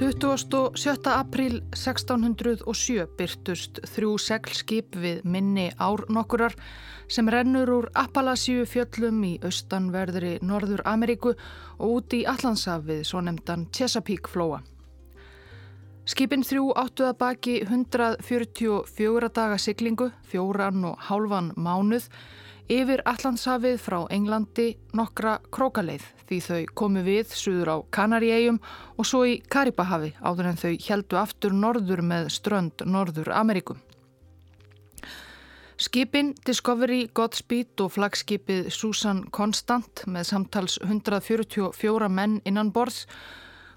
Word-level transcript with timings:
27. 0.00 1.12
apríl 1.12 1.58
1607 1.76 3.02
byrtust 3.18 3.82
þrjú 3.84 4.14
seglskip 4.16 4.96
við 4.96 5.18
minni 5.28 5.66
ár 5.76 6.06
nokkurar 6.08 6.54
sem 7.04 7.28
rennur 7.28 7.68
úr 7.74 7.88
Appalachíu 7.92 8.64
fjöllum 8.64 9.18
í 9.28 9.34
austanverðri 9.44 10.38
Norður 10.40 10.80
Ameríku 10.88 11.34
og 11.76 11.92
út 11.98 12.16
í 12.16 12.22
Allandshafið 12.24 13.02
svo 13.10 13.20
nefndan 13.26 13.66
Chesapeake 13.76 14.32
flóa. 14.32 14.62
Skipin 16.08 16.48
þrjú 16.48 16.72
áttu 16.80 17.04
að 17.04 17.18
baki 17.20 17.60
144 17.68 19.32
daga 19.36 19.60
siglingu, 19.60 20.08
fjóran 20.24 20.94
og 20.94 21.10
hálfan 21.10 21.52
mánuð 21.60 22.08
yfir 22.70 23.00
Allandshafið 23.08 23.78
frá 23.82 23.98
Englandi 24.14 24.68
nokkra 24.94 25.38
krókaleið 25.50 26.04
því 26.28 26.38
þau 26.44 26.58
komu 26.78 27.02
við 27.02 27.32
suður 27.34 27.70
á 27.74 27.76
Kanaríegjum 27.96 28.60
og 28.94 29.08
svo 29.08 29.24
í 29.26 29.40
Karibahavi 29.50 30.12
áður 30.22 30.50
en 30.52 30.60
þau 30.60 30.74
heldu 30.86 31.18
aftur 31.18 31.56
norður 31.56 32.02
með 32.06 32.30
strönd 32.36 32.84
Norður 32.86 33.32
Amerikum. 33.34 33.80
Skipin 35.80 36.34
Discovery, 36.46 37.08
Godspeed 37.16 37.80
og 37.82 37.94
flagskipið 37.96 38.68
Susan 38.70 39.24
Constant 39.34 40.04
með 40.06 40.28
samtals 40.28 40.78
144 40.84 42.10
menn 42.12 42.38
innan 42.44 42.70
borðs 42.70 43.06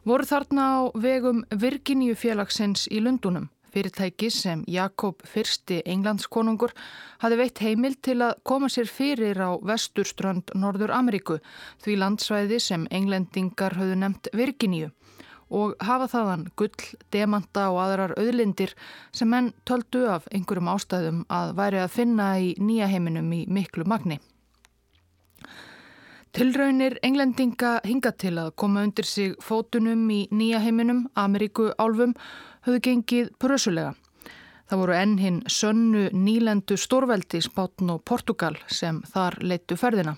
voru 0.05 0.27
þarna 0.27 0.69
á 0.69 0.81
vegum 0.93 1.45
Virginíu 1.49 2.13
félagsins 2.19 2.85
í 2.91 3.01
Lundunum 3.01 3.49
fyrirtæki 3.73 4.29
sem 4.33 4.63
Jakob 4.69 5.23
fyrsti 5.27 5.81
englandskonungur 5.89 6.73
hafi 7.23 7.39
veitt 7.39 7.61
heimil 7.65 7.97
til 8.05 8.19
að 8.21 8.37
koma 8.47 8.69
sér 8.71 8.89
fyrir 8.89 9.41
á 9.41 9.57
vesturströnd 9.59 10.53
Norður 10.55 10.93
Ameríku 10.93 11.39
því 11.83 11.97
landsvæði 12.01 12.59
sem 12.61 12.87
englendingar 12.91 13.77
höfðu 13.79 13.97
nefnt 14.03 14.29
Virginíu 14.33 14.91
og 15.53 15.75
hafa 15.85 16.07
þaðan 16.09 16.45
gull, 16.57 16.85
demanta 17.13 17.67
og 17.71 17.81
aðrar 17.83 18.15
auðlindir 18.17 18.73
sem 19.13 19.29
menn 19.29 19.51
töldu 19.67 20.07
af 20.09 20.25
einhverjum 20.33 20.71
ástæðum 20.73 21.23
að 21.29 21.55
væri 21.59 21.81
að 21.83 21.95
finna 21.97 22.29
í 22.41 22.53
nýja 22.57 22.89
heiminum 22.89 23.29
í 23.35 23.43
miklu 23.45 23.85
magni. 23.89 24.19
Tilraunir 26.33 26.95
englendinga 27.05 27.75
hinga 27.85 28.09
til 28.17 28.33
að 28.41 28.55
koma 28.57 28.81
undir 28.87 29.05
sig 29.05 29.35
fótunum 29.37 30.07
í 30.09 30.23
nýja 30.33 30.63
heiminum, 30.63 31.03
Ameríku 31.13 31.67
álfum, 31.77 32.15
höfðu 32.65 32.83
gengið 32.87 33.31
brösulega. 33.39 33.93
Það 34.69 34.79
voru 34.79 34.93
enn 34.97 35.17
hinn 35.19 35.39
sönnu 35.51 36.07
nýlendu 36.15 36.77
stórveldi 36.79 37.43
Spátn 37.43 37.91
og 37.93 38.03
Portugal 38.07 38.55
sem 38.71 39.01
þar 39.13 39.41
leittu 39.43 39.75
ferðina. 39.77 40.15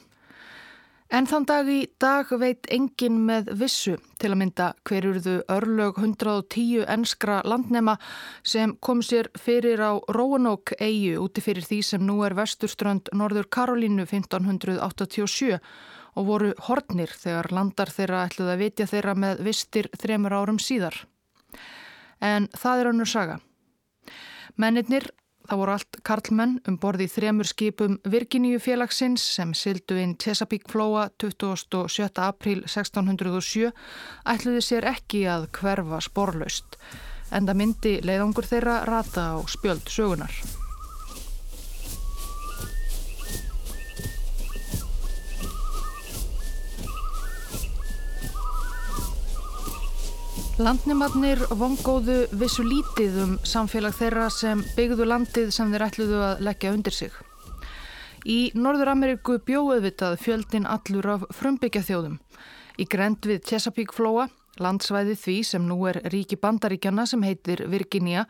En 1.13 1.27
þann 1.29 1.45
dag 1.45 1.67
í 1.69 1.81
dag 2.01 2.31
veit 2.41 2.65
engin 2.73 3.19
með 3.27 3.51
vissu 3.59 3.93
til 4.17 4.31
að 4.31 4.39
mynda 4.41 4.69
hverjurðu 4.89 5.35
örlög 5.53 5.99
110 6.01 6.87
enskra 6.95 7.41
landnema 7.45 7.93
sem 8.41 8.73
kom 8.81 9.03
sér 9.05 9.29
fyrir 9.37 9.83
á 9.85 9.93
Roanoke 10.09 10.77
eigu 10.81 11.21
úti 11.21 11.45
fyrir 11.45 11.67
því 11.67 11.81
sem 11.85 12.05
nú 12.05 12.17
er 12.25 12.33
vesturströnd 12.37 13.13
Norður 13.13 13.51
Karolínu 13.53 14.07
1587 14.09 15.59
og 16.15 16.29
voru 16.31 16.53
hornir 16.69 17.13
þegar 17.13 17.51
landar 17.53 17.93
þeirra 17.93 18.25
ætluð 18.25 18.55
að 18.55 18.63
vitja 18.65 18.89
þeirra 18.89 19.19
með 19.25 19.45
vistir 19.45 19.91
þremur 20.01 20.39
árum 20.41 20.57
síðar 20.57 21.03
en 22.21 22.49
það 22.55 22.81
er 22.81 22.91
önnur 22.91 23.09
saga. 23.09 23.37
Mennirnir, 24.55 25.07
það 25.49 25.61
voru 25.61 25.75
allt 25.75 25.99
karlmenn 26.07 26.59
um 26.69 26.77
borði 26.81 27.07
þremur 27.11 27.49
skipum 27.49 27.97
Virginíu 28.07 28.59
félagsins 28.63 29.23
sem 29.35 29.53
sildu 29.53 29.97
inn 30.01 30.15
Chesapeake 30.21 30.71
flóa 30.71 31.09
27. 31.21 32.09
april 32.23 32.63
1607 32.65 33.71
ætluði 34.33 34.63
sér 34.65 34.89
ekki 34.95 35.25
að 35.29 35.49
hverfa 35.59 36.01
sporlaust 36.01 36.79
en 37.31 37.49
það 37.49 37.59
myndi 37.61 37.97
leiðangur 38.05 38.47
þeirra 38.47 38.83
rata 38.87 39.33
á 39.33 39.37
spjöld 39.49 39.89
sögunar. 39.91 40.64
Landnimadnir 50.55 51.41
vongóðu 51.51 52.29
vissu 52.39 52.63
lítið 52.63 53.15
um 53.19 53.31
samfélag 53.43 53.91
þeirra 53.97 54.29
sem 54.31 54.61
byggðu 54.77 55.03
landið 55.09 55.49
sem 55.51 55.73
þeir 55.73 55.83
ætluðu 55.89 56.21
að 56.23 56.43
leggja 56.47 56.71
undir 56.71 56.95
sig. 56.95 57.17
Í 58.23 58.37
Norður 58.55 58.93
Ameríku 58.93 59.35
bjóðu 59.43 59.81
vitað 59.83 60.15
fjöldin 60.23 60.69
allur 60.71 61.11
af 61.17 61.27
frumbyggja 61.35 61.83
þjóðum. 61.89 62.15
Í 62.79 62.87
grend 62.87 63.27
við 63.27 63.43
Chesapeake 63.51 63.91
flóa, 63.99 64.29
landsvæði 64.55 65.19
því 65.19 65.37
sem 65.51 65.67
nú 65.67 65.81
er 65.91 65.99
ríki 66.07 66.39
bandaríkjana 66.39 67.03
sem 67.03 67.27
heitir 67.27 67.67
Virginia, 67.67 68.23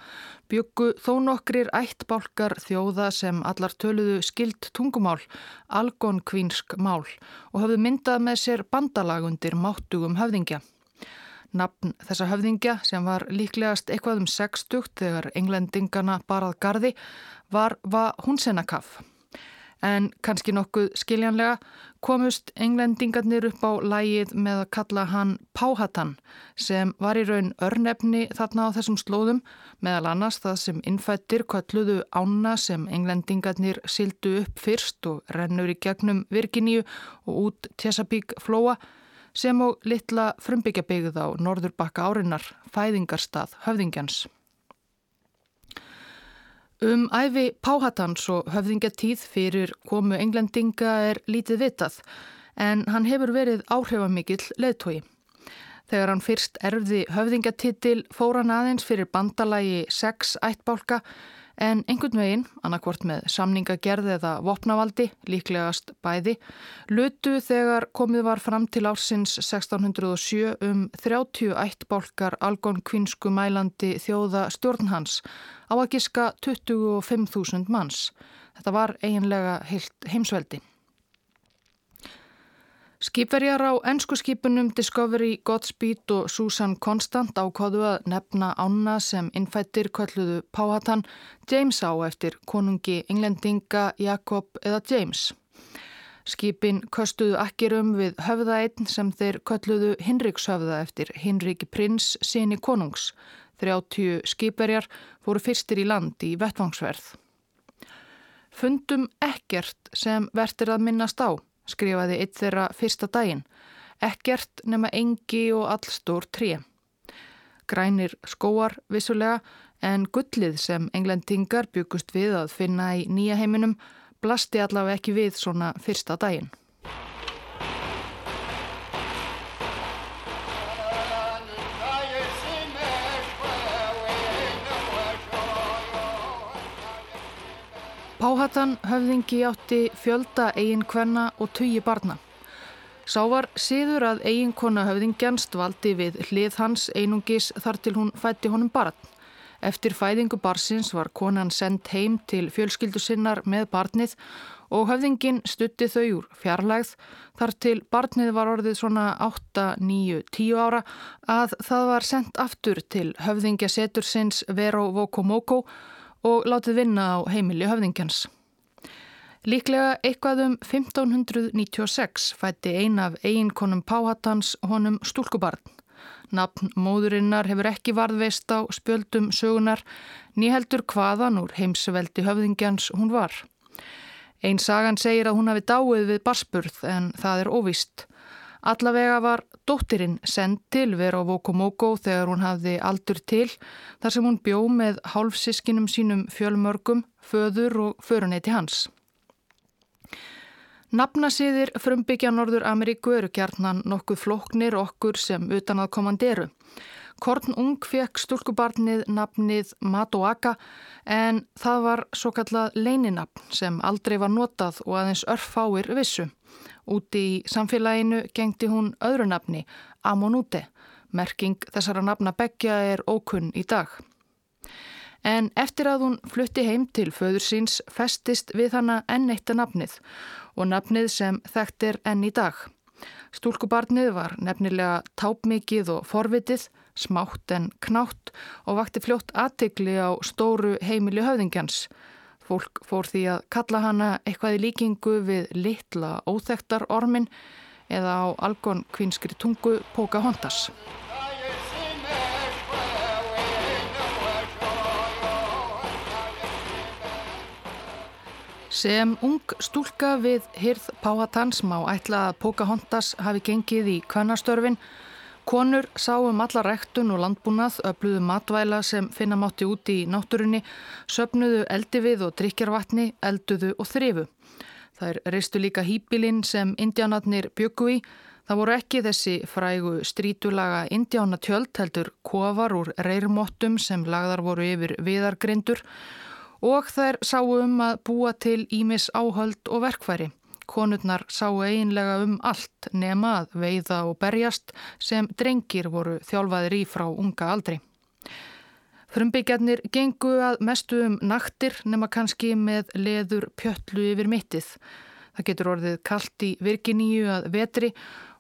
byggu 0.50 0.96
þó 0.98 1.20
nokkrir 1.30 1.70
ættbálkar 1.78 2.58
þjóða 2.66 3.12
sem 3.14 3.46
allar 3.46 3.78
töluðu 3.78 4.24
skilt 4.26 4.74
tungumál, 4.74 5.22
algonkvínsk 5.70 6.80
mál 6.82 7.04
og 7.54 7.60
hafðu 7.62 7.84
myndað 7.86 8.32
með 8.32 8.48
sér 8.48 8.66
bandalagundir 8.66 9.54
máttugum 9.54 10.18
höfðingja. 10.18 10.66
Nafn 11.56 11.94
þessa 12.04 12.28
höfðingja 12.28 12.80
sem 12.84 13.06
var 13.08 13.24
líklegast 13.32 13.92
eitthvað 13.94 14.26
um 14.26 14.30
60 14.30 14.90
þegar 15.00 15.30
englendingana 15.40 16.20
barað 16.28 16.58
gardi 16.60 16.96
var 17.52 17.78
Vahunsenakaf. 17.88 18.98
En 19.86 20.10
kannski 20.26 20.52
nokkuð 20.56 20.90
skiljanlega 20.98 21.60
komust 22.06 22.52
englendingarnir 22.60 23.48
upp 23.50 23.64
á 23.64 23.72
lægið 23.82 24.34
með 24.34 24.62
að 24.64 24.72
kalla 24.78 25.06
hann 25.12 25.32
Páhatan 25.58 26.16
sem 26.60 26.94
var 27.00 27.20
í 27.20 27.26
raun 27.28 27.54
örnefni 27.64 28.26
þarna 28.36 28.68
á 28.72 28.76
þessum 28.76 28.98
slóðum 29.00 29.42
meðal 29.86 30.12
annars 30.12 30.42
það 30.44 30.60
sem 30.64 30.84
innfættir 30.90 31.46
kalluðu 31.50 32.02
ána 32.12 32.56
sem 32.60 32.88
englendingarnir 32.88 33.80
sildu 33.86 34.42
upp 34.44 34.60
fyrst 34.60 35.08
og 35.12 35.36
rennur 35.38 35.72
í 35.72 35.78
gegnum 35.80 36.26
Virginíu 36.34 36.84
og 37.26 37.42
út 37.46 37.72
Chesapeake 37.78 38.42
flóa 38.42 38.78
sem 39.36 39.60
og 39.62 39.84
litla 39.84 40.32
frumbyggjabyggð 40.42 41.20
á 41.20 41.28
norðurbakka 41.38 42.08
árinnar, 42.10 42.46
fæðingarstað 42.72 43.56
höfðingjans. 43.68 44.26
Um 46.84 47.06
æfi 47.16 47.54
Páhatans 47.64 48.28
og 48.30 48.50
höfðingjatíð 48.52 49.22
fyrir 49.32 49.72
komu 49.88 50.18
englendinga 50.20 50.96
er 51.12 51.22
lítið 51.32 51.62
vitað 51.64 52.02
en 52.60 52.84
hann 52.92 53.08
hefur 53.08 53.32
verið 53.36 53.64
áhrifamikill 53.72 54.44
leðtói. 54.60 55.00
Þegar 55.88 56.12
hann 56.12 56.24
fyrst 56.26 56.60
erfði 56.66 57.06
höfðingjatitil 57.14 58.02
fór 58.14 58.42
hann 58.42 58.52
aðeins 58.52 58.88
fyrir 58.88 59.08
bandalagi 59.08 59.86
6 59.94 60.36
ættbálka 60.44 61.00
en 61.62 61.84
einhvern 61.88 62.20
veginn, 62.20 62.44
annarkvort 62.66 63.06
með 63.08 63.26
samningagerð 63.32 64.10
eða 64.18 64.34
vopnavaldi, 64.46 65.08
líklegast 65.32 65.94
bæði, 66.04 66.36
lutu 66.92 67.38
þegar 67.44 67.88
komið 67.96 68.26
var 68.28 68.44
fram 68.44 68.68
til 68.68 68.86
ársins 68.90 69.38
1607 69.40 70.56
um 70.68 70.86
31 71.00 71.88
bálkar 71.90 72.38
algon 72.44 72.82
kvinsku 72.86 73.32
mælandi 73.32 73.96
þjóða 74.04 74.50
stjórnhans 74.54 75.22
á 75.72 75.74
að 75.80 75.90
giska 75.96 76.32
25.000 76.46 77.72
manns. 77.72 78.10
Þetta 78.56 78.76
var 78.76 78.98
eiginlega 79.04 79.60
heilt 79.68 80.10
heimsveldi. 80.12 80.62
Skipverjar 83.06 83.62
á 83.62 83.74
ennsku 83.86 84.16
skipunum 84.18 84.72
Discovery, 84.74 85.38
Godspeed 85.46 86.10
og 86.16 86.30
Susan 86.32 86.72
Constant 86.82 87.38
ákváðu 87.38 87.84
að 87.86 88.08
nefna 88.10 88.48
ána 88.58 88.96
sem 88.98 89.28
innfættir 89.38 89.92
kölluðu 89.94 90.40
Páhatan 90.50 91.04
James 91.52 91.84
á 91.86 91.94
eftir 92.08 92.40
konungi 92.50 93.04
englendinga 93.06 93.92
Jakob 94.02 94.58
eða 94.66 94.82
James. 94.90 95.36
Skipin 96.26 96.82
köstuðu 96.90 97.38
akkirum 97.38 97.94
við 98.00 98.18
höfðaeinn 98.26 98.90
sem 98.90 99.14
þeir 99.14 99.42
kölluðu 99.46 99.94
Hinrikshöfða 100.02 100.82
eftir 100.82 101.14
Hinrik 101.14 101.70
Prins 101.70 102.16
síni 102.26 102.58
konungs. 102.58 103.12
30 103.62 104.26
skipverjar 104.26 104.90
fóru 105.22 105.40
fyrstir 105.40 105.84
í 105.84 105.86
land 105.86 106.18
í 106.26 106.34
vettvangsverð. 106.42 107.14
Fundum 108.50 109.12
ekkert 109.22 109.94
sem 109.94 110.26
verður 110.34 110.80
að 110.80 110.90
minnast 110.90 111.22
á 111.22 111.38
skrifaði 111.70 112.20
eitt 112.22 112.36
þeirra 112.40 112.70
fyrsta 112.76 113.10
daginn. 113.12 113.44
Ekkert 114.04 114.64
nema 114.66 114.92
engi 114.94 115.48
og 115.56 115.70
allstór 115.72 116.28
tré. 116.32 116.58
Grænir 117.68 118.14
skóar 118.28 118.76
vissulega 118.92 119.40
en 119.82 120.06
gullið 120.06 120.60
sem 120.62 120.90
englendingar 120.94 121.70
byggust 121.74 122.14
við 122.16 122.36
að 122.42 122.54
finna 122.54 122.92
í 122.98 123.08
nýja 123.10 123.40
heiminum 123.40 123.78
blasti 124.22 124.62
allavega 124.62 125.00
ekki 125.00 125.16
við 125.16 125.40
svona 125.40 125.74
fyrsta 125.82 126.18
daginn. 126.22 126.52
Páhatan 138.26 138.72
höfðingi 138.82 139.44
átti 139.46 139.78
fjölda 140.02 140.48
eigin 140.58 140.82
kvenna 140.90 141.28
og 141.38 141.52
tugi 141.54 141.78
barna. 141.86 142.16
Sá 143.06 143.20
var 143.30 143.46
síður 143.54 144.02
að 144.08 144.24
eiginkona 144.26 144.88
höfðingjans 144.88 145.46
dvaldi 145.54 145.92
við 146.00 146.18
hlið 146.32 146.58
hans 146.58 146.88
einungis 146.98 147.52
þar 147.62 147.78
til 147.86 147.94
hún 148.00 148.10
fætti 148.18 148.50
honum 148.50 148.74
barn. 148.74 148.98
Eftir 149.62 149.94
fæðingu 149.94 150.42
barsins 150.42 150.90
var 150.98 151.14
konan 151.14 151.54
sendt 151.54 151.94
heim 151.94 152.18
til 152.26 152.50
fjölskyldu 152.50 152.98
sinnar 152.98 153.44
með 153.46 153.70
barnið 153.78 154.18
og 154.74 154.90
höfðingin 154.90 155.44
stutti 155.46 155.86
þau 155.86 156.06
úr 156.24 156.30
fjarlægð 156.42 156.96
þar 157.38 157.58
til 157.62 157.80
barnið 157.94 158.34
var 158.34 158.56
orðið 158.56 158.80
svona 158.82 159.10
8, 159.22 159.76
9, 159.78 160.24
10 160.34 160.64
ára 160.66 160.82
að 161.30 161.54
það 161.62 161.92
var 161.94 162.14
sendt 162.16 162.42
aftur 162.42 162.82
til 162.90 163.12
höfðingjasetursins 163.22 164.48
Vero 164.50 164.90
Vokomoko 164.98 165.68
og 166.26 166.48
látið 166.50 166.82
vinna 166.82 167.06
á 167.16 167.18
heimili 167.30 167.70
höfðingjans. 167.70 168.26
Líklega 169.46 170.00
eitthvað 170.02 170.42
um 170.42 170.54
1596 170.66 172.32
fætti 172.40 172.72
ein 172.82 172.98
af 173.00 173.20
eiginkonum 173.22 173.84
Páhatans 173.86 174.56
honum 174.66 174.98
stúlkubarn. 175.06 175.62
Nafn 176.34 176.72
móðurinnar 176.74 177.46
hefur 177.46 177.70
ekki 177.70 177.94
varðveist 177.94 178.50
á 178.50 178.66
spjöldum 178.74 179.30
sögunar, 179.30 179.84
nýheldur 180.34 180.82
hvaðan 180.90 181.38
úr 181.44 181.54
heimsveldi 181.60 182.26
höfðingjans 182.26 182.90
hún 182.98 183.14
var. 183.14 183.32
Einn 184.42 184.58
sagan 184.60 184.98
segir 184.98 185.30
að 185.30 185.38
hún 185.38 185.52
hafi 185.54 185.62
dáið 185.62 186.10
við 186.10 186.24
barspurð 186.26 186.82
en 186.90 187.12
það 187.22 187.46
er 187.46 187.52
óvist. 187.54 188.08
Allavega 188.66 189.22
var 189.22 189.46
dóttirinn 189.68 190.20
send 190.24 190.62
til 190.74 190.96
vera 191.00 191.22
á 191.22 191.28
Vokomoko 191.28 191.96
þegar 191.98 192.30
hún 192.32 192.44
hafði 192.46 192.76
aldur 192.80 193.20
til 193.26 193.48
þar 194.04 194.16
sem 194.16 194.28
hún 194.28 194.40
bjó 194.44 194.62
með 194.70 195.00
hálfsískinum 195.14 195.88
sínum 195.92 196.26
fjölmörgum, 196.34 197.04
föður 197.22 197.80
og 197.88 198.06
föruneyti 198.06 198.54
hans. 198.54 198.86
Nafnasiðir 200.96 201.74
frumbyggja 201.82 202.30
Norður 202.32 202.64
Ameríku 202.70 203.16
eru 203.18 203.28
kjarnan 203.34 203.82
nokkuð 203.90 204.22
floknir 204.22 204.78
okkur 204.80 205.18
sem 205.20 205.50
utan 205.52 205.82
að 205.84 205.92
komanderu. 205.98 206.46
Korn 207.22 207.56
Ung 207.58 207.78
fekk 207.80 208.20
stúlkubarnið 208.20 209.06
nafnið 209.08 209.72
Matoaka 209.80 210.56
en 211.08 211.46
það 211.60 211.86
var 211.86 212.04
svo 212.16 212.32
kallað 212.36 212.76
leininapn 212.76 213.46
sem 213.56 213.78
aldrei 213.88 214.18
var 214.20 214.34
notað 214.34 214.82
og 214.86 214.98
aðeins 215.00 215.24
örfáir 215.32 215.88
vissu. 215.96 216.28
Úti 216.86 217.22
í 217.28 217.38
samfélaginu 217.50 218.26
gengti 218.36 218.68
hún 218.68 218.92
öðru 219.04 219.30
nafni, 219.32 219.66
Amonute. 220.04 220.68
Merking 221.16 221.64
þessara 221.72 222.04
nafna 222.04 222.36
begja 222.36 222.82
er 222.92 223.04
ókunn 223.08 223.54
í 223.56 223.64
dag. 223.64 223.88
En 225.26 225.50
eftir 225.58 225.88
að 225.90 226.04
hún 226.04 226.18
flutti 226.30 226.66
heim 226.68 226.86
til 226.94 227.10
föður 227.16 227.42
síns 227.42 227.80
festist 227.90 228.52
við 228.54 228.76
hana 228.78 229.02
enn 229.10 229.32
eitt 229.34 229.50
að 229.50 229.62
nafnið 229.62 229.96
og 230.56 230.68
nafnið 230.70 231.08
sem 231.10 231.40
þekkt 231.50 231.88
er 231.90 232.02
enn 232.06 232.28
í 232.28 232.32
dag. 232.36 232.54
Stúlkubarnið 233.36 234.12
var 234.16 234.36
nefnilega 234.40 235.02
tápmikið 235.20 235.90
og 235.98 236.06
forvitið, 236.08 236.68
smátt 236.96 237.52
en 237.52 237.70
knátt 237.84 238.32
og 238.66 238.80
vakti 238.80 239.04
fljótt 239.04 239.34
aðtegli 239.36 239.96
á 240.00 240.16
stóru 240.24 240.76
heimili 240.82 241.24
höfðingjans. 241.26 241.86
Fólk 242.46 242.84
fór 242.86 243.08
því 243.10 243.24
að 243.36 243.46
kalla 243.54 243.82
hana 243.82 244.10
eitthvað 244.26 244.58
í 244.58 244.64
líkingu 244.68 245.16
við 245.26 245.48
litla 245.58 246.20
óþektar 246.30 246.86
ormin 246.94 247.30
eða 247.90 248.14
á 248.22 248.26
algon 248.48 248.86
kvinskri 248.94 249.34
tungu 249.38 249.80
Pocahontas. 249.96 250.70
Sem 258.76 259.14
ung 259.24 259.40
stúlka 259.64 260.18
við 260.20 260.44
hyrð 260.60 260.90
Páhatans 261.00 261.62
má 261.64 261.78
ætla 261.88 262.26
að 262.30 262.40
Pocahontas 262.44 263.14
hafi 263.24 263.40
gengið 263.48 263.88
í 263.88 263.98
kvannastörfin. 264.04 264.76
Konur 265.46 265.86
sáum 265.96 266.40
alla 266.42 266.62
rektun 266.66 267.12
og 267.14 267.20
landbúnað, 267.22 267.76
öfluðu 267.86 268.22
matvæla 268.26 268.80
sem 268.82 269.12
finna 269.14 269.38
mátti 269.38 269.68
úti 269.70 270.00
í 270.02 270.06
náttúrunni, 270.10 270.64
söpnuðu 271.06 271.60
eldi 271.70 272.02
við 272.02 272.24
og 272.26 272.32
drikjarvatni, 272.40 273.12
elduðu 273.22 273.76
og 273.78 273.86
þrifu. 273.86 274.24
Það 274.98 275.12
er 275.12 275.20
reistu 275.36 275.62
líka 275.62 275.84
hýpilinn 275.86 276.42
sem 276.48 276.72
indiánatnir 276.82 277.52
byggu 277.54 277.90
í. 277.94 277.98
Það 278.46 278.60
voru 278.62 278.74
ekki 278.74 279.02
þessi 279.06 279.36
frægu 279.50 279.94
strítulaga 280.06 280.80
indiánatjöld 280.94 281.78
heldur 281.78 282.10
kofar 282.26 282.74
úr 282.74 282.90
reyrmottum 283.06 283.78
sem 283.78 284.06
lagðar 284.06 284.42
voru 284.46 284.66
yfir 284.66 284.96
viðargrindur 284.98 285.84
og 286.66 286.90
þær 286.90 287.20
sáu 287.22 287.54
um 287.60 287.78
að 287.86 288.02
búa 288.10 288.34
til 288.34 288.66
ímis 288.74 289.12
áhöld 289.14 289.70
og 289.70 289.86
verkfæri. 289.86 290.32
Konurnar 290.66 291.26
sáu 291.30 291.62
einlega 291.64 292.20
um 292.24 292.38
allt 292.44 292.90
nema 292.94 293.40
að 293.42 293.58
veiða 293.64 294.04
og 294.10 294.20
berjast 294.22 294.74
sem 295.00 295.28
drengir 295.38 295.90
voru 295.94 296.20
þjálfaðir 296.26 296.78
í 296.80 296.84
frá 296.90 297.06
unga 297.10 297.52
aldri. 297.54 297.80
Frumbyggjarnir 299.16 299.80
gengu 299.96 300.34
að 300.44 300.58
mestu 300.68 300.98
um 301.06 301.14
naktir 301.24 301.78
nema 301.88 302.10
kannski 302.12 302.50
með 302.60 302.90
leður 303.00 303.46
pjöllu 303.56 304.10
yfir 304.12 304.28
mittið. 304.28 304.66
Það 305.36 305.48
getur 305.50 305.70
orðið 305.72 305.96
kallt 306.10 306.46
í 306.48 306.50
virkiníu 306.64 307.30
að 307.32 307.48
vetri 307.54 307.94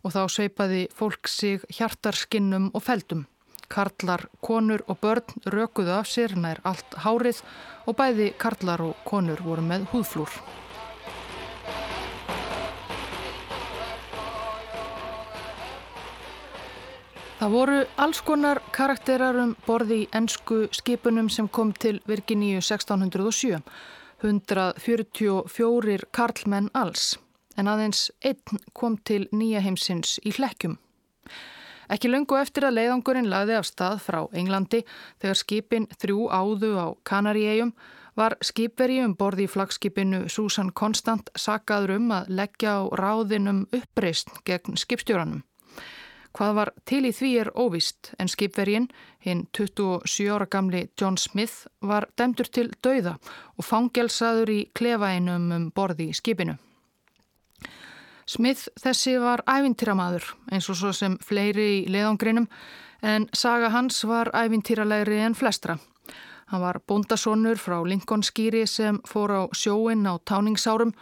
og 0.03 0.11
þá 0.15 0.21
sveipaði 0.31 0.83
fólk 0.95 1.31
sig 1.31 1.63
hjartarskinnum 1.77 2.69
og 2.73 2.83
feldum. 2.83 3.23
Karlar, 3.71 4.27
konur 4.45 4.83
og 4.91 4.99
börn 5.01 5.47
rökuðu 5.49 5.95
af 5.95 6.11
sér 6.11 6.35
nær 6.37 6.59
allt 6.67 6.99
hárið 7.07 7.41
og 7.87 7.97
bæði 7.97 8.33
karlar 8.37 8.83
og 8.85 8.99
konur 9.07 9.41
voru 9.47 9.65
með 9.65 9.87
húðflúr. 9.93 10.64
Það 17.35 17.51
voru 17.51 17.79
alls 17.99 18.21
konar 18.23 18.61
karakterar 18.71 19.35
um 19.41 19.49
borði 19.65 19.95
í 20.05 20.07
ennsku 20.15 20.69
skipunum 20.71 21.27
sem 21.27 21.49
kom 21.51 21.73
til 21.75 21.97
Virginíu 22.07 22.61
1607. 22.61 23.57
144 24.23 25.97
karlmenn 26.15 26.69
alls, 26.73 27.17
en 27.59 27.67
aðeins 27.67 28.05
einn 28.23 28.61
kom 28.71 28.95
til 29.03 29.25
nýja 29.35 29.59
heimsins 29.65 30.15
í 30.23 30.31
hlekkjum. 30.37 30.77
Ekki 31.91 32.07
lungu 32.07 32.37
eftir 32.39 32.69
að 32.69 32.77
leiðangurinn 32.77 33.27
lagði 33.29 33.57
af 33.59 33.67
stað 33.67 33.99
frá 34.05 34.21
Englandi 34.31 34.85
þegar 35.19 35.39
skipin 35.41 35.87
þrjú 35.99 36.29
áðu 36.31 36.71
á 36.79 36.87
Kanaríegjum 37.03 37.73
var 38.15 38.37
skipveri 38.39 39.01
um 39.03 39.17
borði 39.19 39.49
í 39.49 39.51
flagskipinu 39.51 40.29
Susan 40.31 40.71
Constant 40.71 41.27
sakaður 41.35 41.97
um 41.97 42.15
að 42.15 42.31
leggja 42.39 42.77
á 42.79 42.81
ráðinum 42.95 43.65
uppreist 43.75 44.31
gegn 44.47 44.79
skipstjóranum. 44.79 45.43
Hvað 46.35 46.55
var 46.57 46.71
til 46.83 47.05
í 47.07 47.13
því 47.15 47.29
er 47.39 47.49
óvist 47.55 48.09
en 48.19 48.27
skipvergin, 48.27 48.89
hinn 49.23 49.45
27 49.55 50.27
ára 50.35 50.47
gamli 50.51 50.89
John 50.99 51.15
Smith, 51.17 51.69
var 51.79 52.09
demdur 52.19 52.49
til 52.51 52.73
dauða 52.83 53.15
og 53.55 53.63
fangelsaður 53.63 54.51
í 54.51 54.59
klefainum 54.75 55.51
um 55.55 55.69
borði 55.71 56.09
í 56.11 56.17
skipinu. 56.17 56.57
Smith 58.27 58.67
þessi 58.81 59.15
var 59.21 59.45
ævintýramaður 59.47 60.31
eins 60.51 60.67
og 60.73 60.79
svo 60.79 60.91
sem 60.97 61.15
fleiri 61.23 61.67
í 61.77 61.81
leðangrinum 61.93 62.49
en 63.05 63.29
saga 63.37 63.69
hans 63.71 64.01
var 64.09 64.33
ævintýralegri 64.35 65.21
en 65.23 65.37
flestra. 65.37 65.77
Hann 66.51 66.61
var 66.61 66.81
bondasonur 66.87 67.61
frá 67.61 67.77
Lincoln 67.85 68.25
skýri 68.25 68.65
sem 68.67 68.99
fór 69.07 69.31
á 69.31 69.41
sjóin 69.55 70.03
á 70.03 70.19
táningsárum 70.19 70.91
og 70.91 70.99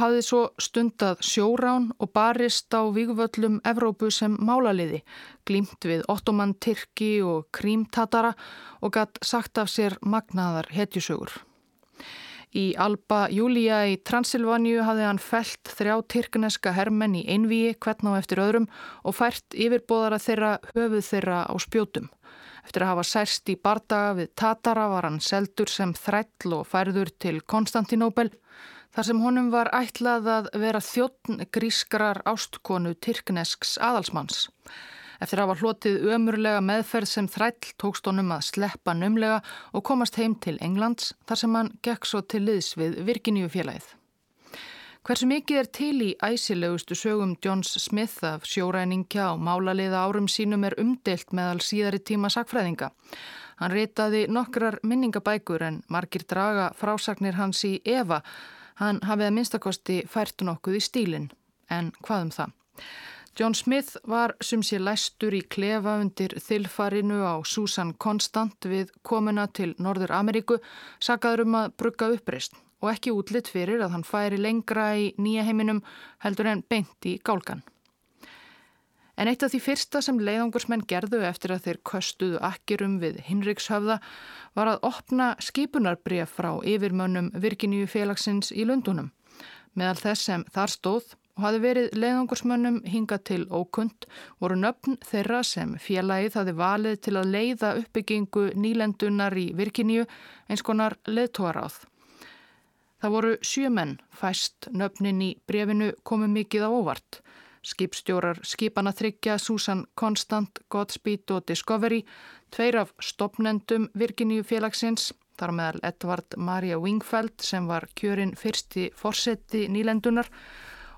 hafði 0.00 0.22
svo 0.24 0.40
stundað 0.62 1.22
sjórán 1.26 1.90
og 1.98 2.12
barist 2.14 2.72
á 2.72 2.82
vígvöllum 2.94 3.60
Evrópu 3.66 4.10
sem 4.14 4.36
málaliði, 4.40 5.02
glýmt 5.46 5.86
við 5.88 6.04
ottoman 6.12 6.54
Tyrki 6.54 7.14
og 7.26 7.48
krímtatara 7.52 8.34
og 8.80 8.94
gatt 8.96 9.18
sagt 9.22 9.58
af 9.58 9.72
sér 9.72 9.98
magnaðar 10.00 10.70
hetjusögur. 10.72 11.32
Í 12.52 12.74
Alba 12.76 13.30
Júlia 13.32 13.78
í 13.88 13.94
Transilvaníu 14.04 14.82
hafði 14.84 15.06
hann 15.08 15.20
felt 15.22 15.70
þrjá 15.72 15.94
tyrkneska 16.12 16.74
hermenn 16.76 17.14
í 17.16 17.22
einvíi 17.24 17.72
hvern 17.80 18.12
á 18.12 18.20
eftir 18.20 18.42
öðrum 18.44 18.66
og 19.08 19.16
fært 19.16 19.56
yfirbóðara 19.56 20.18
þeirra 20.20 20.50
höfuð 20.74 21.06
þeirra 21.06 21.38
á 21.48 21.54
spjótum. 21.56 22.10
Eftir 22.62 22.84
að 22.84 22.92
hafa 22.92 23.06
særst 23.08 23.48
í 23.48 23.56
bardaga 23.56 24.12
við 24.20 24.34
Tatara 24.38 24.84
var 24.92 25.08
hann 25.08 25.18
seldur 25.24 25.72
sem 25.72 25.96
þræll 25.96 26.58
og 26.58 26.68
færður 26.68 27.10
til 27.24 27.40
Konstantinóbel 27.40 28.30
þar 28.92 29.08
sem 29.08 29.22
honum 29.24 29.50
var 29.52 29.70
ætlað 29.76 30.28
að 30.36 30.50
vera 30.62 30.80
þjóttn 30.84 31.46
grískrar 31.54 32.22
ástkonu 32.28 32.94
tyrknesks 33.00 33.78
aðalsmanns. 33.80 34.48
Eftir 35.22 35.38
að 35.38 35.52
hafa 35.52 35.60
hlotið 35.62 36.06
ömurlega 36.16 36.60
meðferð 36.66 37.08
sem 37.12 37.28
þræll 37.30 37.74
tókst 37.78 38.08
honum 38.10 38.32
að 38.34 38.46
sleppa 38.48 38.94
numlega 38.98 39.40
og 39.72 39.84
komast 39.86 40.18
heim 40.18 40.34
til 40.34 40.56
Englands 40.60 41.12
þar 41.30 41.42
sem 41.44 41.58
hann 41.58 41.74
gekk 41.86 42.08
svo 42.08 42.24
til 42.26 42.42
liðs 42.48 42.72
við 42.80 42.96
Virginíu 43.06 43.50
félagið. 43.52 43.86
Hversu 45.02 45.26
mikið 45.26 45.58
er 45.58 45.68
til 45.74 45.94
í 46.04 46.08
æsilegustu 46.22 46.94
sögum 46.94 47.32
Johns 47.42 47.72
Smith 47.82 48.22
af 48.22 48.44
sjóræningja 48.46 49.32
og 49.32 49.40
málaliða 49.42 50.04
árum 50.06 50.28
sínum 50.30 50.62
er 50.66 50.76
umdelt 50.78 51.32
meðal 51.34 51.58
síðari 51.58 51.98
tíma 51.98 52.30
sakfræðinga. 52.30 52.92
Hann 53.58 53.74
reytaði 53.74 54.28
nokkrar 54.30 54.78
minningabækur 54.86 55.62
en 55.66 55.80
margir 55.90 56.22
draga 56.30 56.68
frásagnir 56.78 57.34
hans 57.34 57.64
í 57.66 57.80
Eva. 57.82 58.20
Hann 58.80 59.00
hafið 59.04 59.28
að 59.28 59.34
minnstakosti 59.38 60.02
fært 60.08 60.44
nokkuð 60.46 60.78
í 60.78 60.84
stílinn. 60.84 61.30
En 61.70 61.92
hvað 62.04 62.26
um 62.26 62.32
það? 62.36 62.54
John 63.38 63.54
Smith 63.56 63.96
var 64.04 64.34
sem 64.44 64.60
sé 64.60 64.76
læstur 64.76 65.32
í 65.32 65.40
klefa 65.54 65.94
undir 66.02 66.34
þilfarinu 66.36 67.22
á 67.24 67.40
Susan 67.48 67.94
Constant 67.96 68.68
við 68.68 68.92
komuna 69.02 69.46
til 69.48 69.70
Norður 69.80 70.12
Ameríku 70.18 70.58
sagaður 71.00 71.46
um 71.46 71.56
að 71.62 71.72
brugga 71.80 72.10
uppreist 72.12 72.58
og 72.82 72.90
ekki 72.92 73.14
útlitt 73.14 73.48
fyrir 73.48 73.80
að 73.80 73.94
hann 73.96 74.04
færi 74.04 74.36
lengra 74.36 74.90
í 75.00 75.12
nýja 75.16 75.46
heiminum 75.48 75.80
heldur 76.24 76.50
en 76.52 76.64
beint 76.68 77.08
í 77.08 77.16
gálgan. 77.24 77.62
En 79.22 79.28
eitt 79.30 79.44
af 79.46 79.52
því 79.52 79.58
fyrsta 79.62 80.00
sem 80.02 80.16
leiðangursmenn 80.18 80.80
gerðu 80.90 81.20
eftir 81.22 81.52
að 81.54 81.66
þeir 81.68 81.76
köstuðu 81.86 82.38
akkerum 82.42 82.96
við 82.98 83.20
Hinrikshöfða 83.28 84.00
var 84.58 84.70
að 84.72 84.86
opna 84.88 85.28
skipunarbref 85.38 86.32
frá 86.40 86.48
yfirmönnum 86.66 87.28
Virginíu 87.44 87.86
félagsins 87.86 88.50
í 88.50 88.64
Lundunum. 88.66 89.12
Meðal 89.78 90.00
þess 90.00 90.26
sem 90.26 90.42
þar 90.50 90.72
stóð 90.74 91.12
og 91.36 91.44
hafi 91.44 91.60
verið 91.62 91.94
leiðangursmönnum 92.02 92.80
hinga 92.96 93.20
til 93.22 93.44
ókund 93.46 94.08
voru 94.42 94.56
nöfn 94.58 94.98
þeirra 95.06 95.44
sem 95.46 95.76
félagið 95.78 96.40
hafi 96.40 96.56
valið 96.58 96.98
til 97.06 97.14
að 97.20 97.30
leiða 97.36 97.70
uppbyggingu 97.78 98.48
nýlendunar 98.58 99.38
í 99.38 99.52
Virkiníu 99.54 100.08
eins 100.50 100.66
konar 100.66 100.98
leðtóaráð. 101.06 101.78
Það 102.98 103.14
voru 103.14 103.36
sjömenn 103.38 104.00
fæst 104.10 104.66
nöfnin 104.74 105.22
í 105.22 105.30
brefinu 105.46 105.92
komu 106.02 106.26
mikið 106.26 106.66
á 106.66 106.70
óvart. 106.74 107.22
Skipstjórar 107.62 108.40
skipana 108.42 108.90
þryggja 108.90 109.36
Susan 109.38 109.84
Constant, 109.94 110.58
Godspeed 110.68 111.30
og 111.30 111.44
Discovery, 111.46 112.02
tveir 112.50 112.80
af 112.80 112.90
stopnendum 112.98 113.86
Virkiníu 113.94 114.42
félagsins, 114.42 115.12
þar 115.38 115.54
meðal 115.54 115.80
Edvard 115.86 116.36
Maria 116.36 116.80
Wingfeld 116.82 117.38
sem 117.42 117.68
var 117.70 117.86
kjörinn 117.94 118.34
fyrsti 118.38 118.90
fórseti 118.98 119.68
nýlendunar 119.70 120.28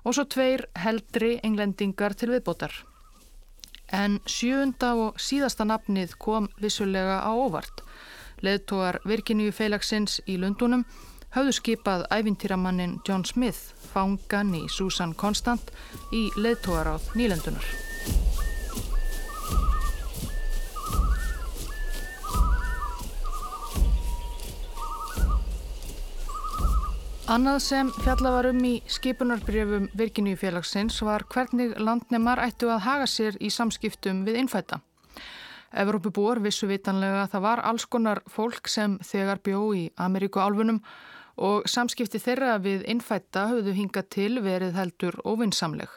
og 0.03 0.17
svo 0.17 0.25
tveir 0.25 0.65
heldri 0.81 1.35
englendingar 1.45 2.17
til 2.17 2.33
viðbótar. 2.33 2.73
En 3.93 4.17
sjöunda 4.25 4.95
og 4.97 5.21
síðasta 5.21 5.65
nafnið 5.69 6.17
kom 6.17 6.49
vissulega 6.61 7.21
á 7.21 7.29
óvart. 7.29 7.85
Leðtógar 8.41 8.99
Virkiníu 9.05 9.53
félagsins 9.53 10.17
í 10.25 10.39
Lundunum 10.41 10.85
hafðu 11.35 11.51
skipað 11.51 12.05
æfintýramannin 12.15 12.99
John 13.03 13.25
Smith, 13.27 13.73
fangan 13.91 14.53
í 14.55 14.61
Susan 14.71 15.11
Constant, 15.19 15.73
í 16.15 16.29
leðtógaráð 16.39 17.09
nýlendunar. 17.19 17.65
Annað 27.25 27.55
sem 27.65 27.87
fjalla 28.03 28.31
var 28.35 28.47
um 28.51 28.59
í 28.63 28.75
skipunarbrjöfum 28.85 29.87
Virginíu 29.97 30.37
félagsins 30.37 30.99
var 31.03 31.25
hvernig 31.33 31.73
landnemar 31.81 32.39
ættu 32.43 32.69
að 32.69 32.83
haga 32.85 33.07
sér 33.09 33.39
í 33.41 33.49
samskiptum 33.49 34.21
við 34.27 34.37
innfætta. 34.43 34.77
Evrópubúar 35.75 36.39
vissu 36.39 36.69
vitanlega 36.69 37.25
að 37.25 37.33
það 37.33 37.43
var 37.47 37.63
alls 37.65 37.87
konar 37.89 38.21
fólk 38.29 38.69
sem 38.71 38.99
þegar 39.03 39.41
bjó 39.43 39.63
í 39.73 39.83
Ameríku 39.97 40.39
álfunum 40.39 40.79
og 41.37 41.67
samskipti 41.69 42.21
þeirra 42.21 42.57
við 42.63 42.85
innfætta 42.91 43.47
höfðu 43.51 43.75
hingað 43.75 44.09
til 44.15 44.33
verið 44.43 44.75
heldur 44.79 45.19
ofinsamleg. 45.23 45.89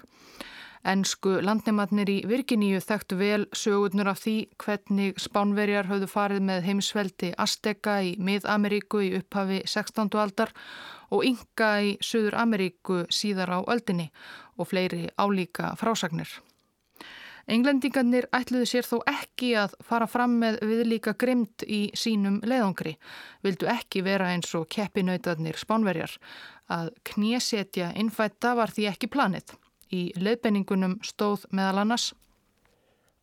Ensku 0.89 1.41
landnematnir 1.43 2.09
í 2.09 2.19
Virginíu 2.31 2.79
þekktu 2.81 3.19
vel 3.19 3.47
sögurnur 3.53 4.09
af 4.13 4.21
því 4.23 4.37
hvernig 4.63 5.19
spánverjar 5.21 5.89
höfðu 5.91 6.09
farið 6.09 6.45
með 6.49 6.69
heimsveldi 6.69 7.33
Azteka 7.37 7.99
í 8.07 8.15
Mið-Ameríku 8.23 9.03
í 9.05 9.11
upphafi 9.19 9.63
16. 9.67 10.15
aldar 10.23 10.55
og 11.11 11.27
ynga 11.27 11.73
í 11.83 11.97
Suður 12.01 12.39
Ameríku 12.45 13.03
síðar 13.11 13.53
á 13.53 13.61
öldinni 13.67 14.11
og 14.57 14.71
fleiri 14.71 15.09
álíka 15.19 15.75
frásagnir. 15.77 16.31
Englendingarnir 17.49 18.27
ætluðu 18.37 18.67
sér 18.69 18.85
þó 18.85 18.99
ekki 19.09 19.55
að 19.57 19.73
fara 19.89 20.05
fram 20.11 20.35
með 20.43 20.59
viðlíka 20.69 21.15
grimd 21.17 21.65
í 21.65 21.87
sínum 21.97 22.43
leiðangri, 22.45 22.99
vildu 23.41 23.71
ekki 23.73 24.03
vera 24.05 24.35
eins 24.35 24.53
og 24.59 24.67
keppinautarnir 24.75 25.57
spánverjar. 25.57 26.13
Að 26.69 26.91
knésetja 27.09 27.95
innfætta 27.97 28.53
var 28.59 28.75
því 28.77 28.91
ekki 28.91 29.09
planið. 29.15 29.55
Í 29.89 30.11
leiðbenningunum 30.21 30.99
stóð 31.01 31.47
meðal 31.49 31.87
annars. 31.87 32.11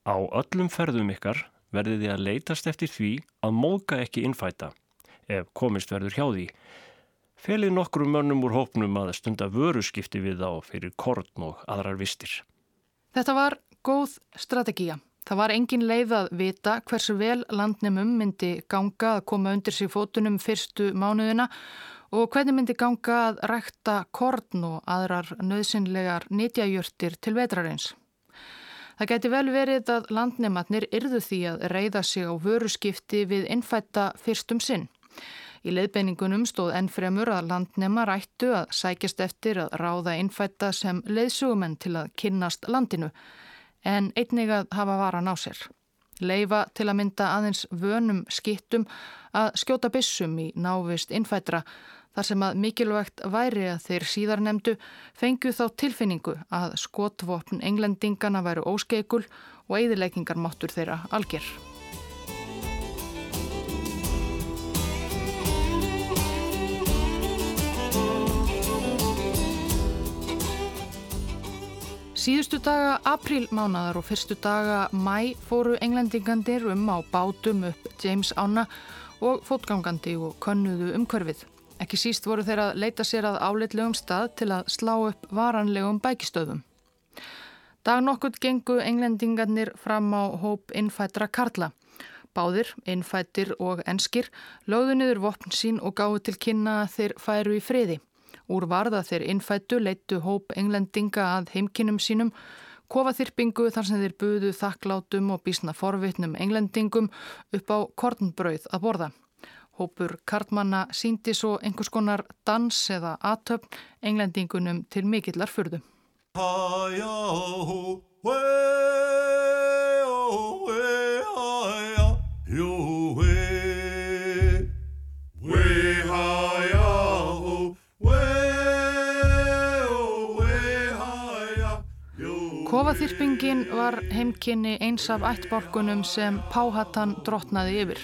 Á 0.10 0.18
öllum 0.18 0.72
ferðum 0.74 1.14
ykkar 1.14 1.46
verði 1.76 2.00
þið 2.02 2.16
að 2.16 2.26
leytast 2.26 2.72
eftir 2.72 2.90
því 2.90 3.12
að 3.46 3.56
móka 3.60 4.02
ekki 4.02 4.26
innfætta, 4.26 4.72
ef 5.30 5.54
komist 5.54 5.94
verður 5.94 6.18
hjá 6.18 6.26
því. 6.26 6.48
Felið 7.46 7.78
nokkru 7.78 8.10
mönnum 8.10 8.42
úr 8.48 8.58
hópnum 8.58 8.98
að 9.04 9.14
stunda 9.20 9.52
vöruskipti 9.54 10.18
við 10.24 10.42
þá 10.42 10.66
fyrir 10.66 10.98
korn 10.98 11.50
og 11.52 11.62
aðrar 11.70 12.02
vistir. 12.02 12.40
Þetta 13.16 13.34
var 13.38 13.54
góð 13.86 14.18
strategíja. 14.38 14.98
Það 15.26 15.40
var 15.40 15.52
engin 15.56 15.84
leið 15.90 16.12
að 16.14 16.32
vita 16.38 16.80
hversu 16.86 17.16
vel 17.18 17.40
landnemum 17.50 18.12
myndi 18.20 18.60
ganga 18.70 19.16
að 19.16 19.26
koma 19.32 19.56
undir 19.58 19.74
sig 19.74 19.90
fótunum 19.90 20.38
fyrstu 20.42 20.92
mánuðina 20.94 21.48
og 22.14 22.30
hvernig 22.34 22.54
myndi 22.54 22.76
ganga 22.78 23.16
að 23.30 23.40
rækta 23.50 23.96
korn 24.14 24.66
og 24.68 24.84
aðrar 24.86 25.32
nöðsynlegar 25.42 26.28
nýtjajörtir 26.30 27.18
til 27.18 27.34
vetrarins. 27.38 27.94
Það 29.00 29.10
geti 29.12 29.32
vel 29.34 29.48
verið 29.52 29.90
að 29.92 30.12
landnematnir 30.14 30.86
yrðu 30.94 31.20
því 31.24 31.40
að 31.52 31.66
reyða 31.74 32.04
sig 32.06 32.30
á 32.30 32.34
vöruskipti 32.46 33.26
við 33.28 33.50
innfætta 33.52 34.12
fyrstum 34.22 34.62
sinn. 34.64 34.86
Í 35.66 35.74
leiðbeiningunum 35.74 36.46
stóð 36.46 36.76
ennfremur 36.78 37.32
að 37.34 37.50
landnema 37.50 38.06
rættu 38.06 38.52
að 38.54 38.70
sækjast 38.78 39.26
eftir 39.26 39.60
að 39.64 39.74
ráða 39.82 40.14
innfætta 40.22 40.70
sem 40.70 41.02
leiðsugumenn 41.10 41.80
til 41.82 41.96
að 41.98 42.14
kynnast 42.22 42.70
landinu 42.70 43.10
en 43.86 44.12
einnig 44.18 44.52
að 44.52 44.70
hafa 44.76 44.98
varan 45.00 45.30
á 45.30 45.36
sér. 45.38 45.58
Leifa 46.22 46.66
til 46.74 46.88
að 46.88 46.98
mynda 47.02 47.32
aðeins 47.36 47.66
vönum 47.72 48.24
skittum 48.32 48.86
að 49.36 49.52
skjóta 49.60 49.92
bissum 49.92 50.38
í 50.40 50.52
návist 50.56 51.12
innfættra 51.12 51.64
þar 52.16 52.30
sem 52.30 52.48
að 52.48 52.60
mikilvægt 52.64 53.26
væri 53.28 53.68
að 53.74 53.84
þeir 53.90 54.08
síðar 54.14 54.44
nefndu 54.48 54.78
fengju 55.20 55.52
þá 55.58 55.66
tilfinningu 55.84 56.38
að 56.56 56.80
skotvopn 56.80 57.60
englendingana 57.60 58.44
væru 58.46 58.66
óskeikul 58.72 59.26
og 59.68 59.80
eðileggingar 59.82 60.40
máttur 60.40 60.72
þeirra 60.72 61.04
algjör. 61.12 61.75
Síðustu 72.26 72.58
daga 72.58 72.96
aprílmánaðar 73.06 74.00
og 74.00 74.06
fyrstu 74.08 74.34
daga 74.42 74.88
mæ 74.90 75.36
fóru 75.46 75.76
englendingandir 75.78 76.64
um 76.72 76.88
á 76.90 76.98
bátum 77.14 77.68
upp 77.68 77.84
James 78.02 78.32
Ána 78.34 78.64
og 79.22 79.44
fótgangandi 79.46 80.16
og 80.18 80.40
könnuðu 80.42 80.96
umkörfið. 80.98 81.44
Ekki 81.78 82.00
síst 82.02 82.26
voru 82.26 82.42
þeir 82.48 82.64
að 82.64 82.80
leita 82.82 83.06
sér 83.06 83.28
að 83.30 83.38
áleitlegum 83.46 83.94
stað 83.94 84.32
til 84.42 84.48
að 84.58 84.72
slá 84.74 84.96
upp 85.12 85.30
varanlegum 85.30 86.00
bækistöðum. 86.02 86.64
Dag 87.86 88.02
nokkurt 88.02 88.42
gengu 88.42 88.80
englendingarnir 88.82 89.76
fram 89.78 90.10
á 90.18 90.34
hóp 90.34 90.74
innfættra 90.74 91.30
Karla. 91.30 91.76
Báðir, 92.34 92.74
innfættir 92.90 93.54
og 93.60 93.86
enskir, 93.86 94.34
lögðu 94.66 94.98
niður 94.98 95.22
vopn 95.30 95.54
sín 95.54 95.78
og 95.78 95.94
gáðu 96.02 96.26
til 96.26 96.40
kynna 96.42 96.88
þeir 96.90 97.20
færu 97.22 97.60
í 97.60 97.62
friði. 97.62 98.02
Úr 98.48 98.68
varða 98.70 99.02
þeir 99.06 99.26
innfættu 99.32 99.80
leittu 99.82 100.20
hóp 100.22 100.54
englendinga 100.58 101.26
að 101.40 101.52
heimkinnum 101.56 101.98
sínum, 102.00 102.32
kofaþyrpingu 102.92 103.72
þar 103.74 103.88
sem 103.88 104.02
þeir 104.04 104.16
buðu 104.22 104.52
þakklátum 104.54 105.32
og 105.34 105.44
bísna 105.46 105.74
forvitnum 105.74 106.36
englendingum 106.38 107.10
upp 107.58 107.74
á 107.74 107.78
kornbrauð 107.98 108.68
að 108.72 108.84
borða. 108.86 109.12
Hópur 109.76 110.16
kartmanna 110.30 110.86
síndi 110.96 111.34
svo 111.36 111.58
einhvers 111.60 111.92
konar 111.92 112.24
dans 112.48 112.78
eða 112.96 113.18
atöfn 113.34 113.68
englendingunum 114.02 114.86
til 114.90 115.06
mikillar 115.10 115.52
fyrðu. 115.52 115.82
Kofaþyrpingin 132.76 133.62
var 133.72 133.96
heimkynni 134.12 134.74
eins 134.84 135.06
af 135.10 135.22
ættbálkunum 135.24 136.02
sem 136.04 136.42
Páhatan 136.52 137.14
drotnaði 137.24 137.78
yfir. 137.86 138.02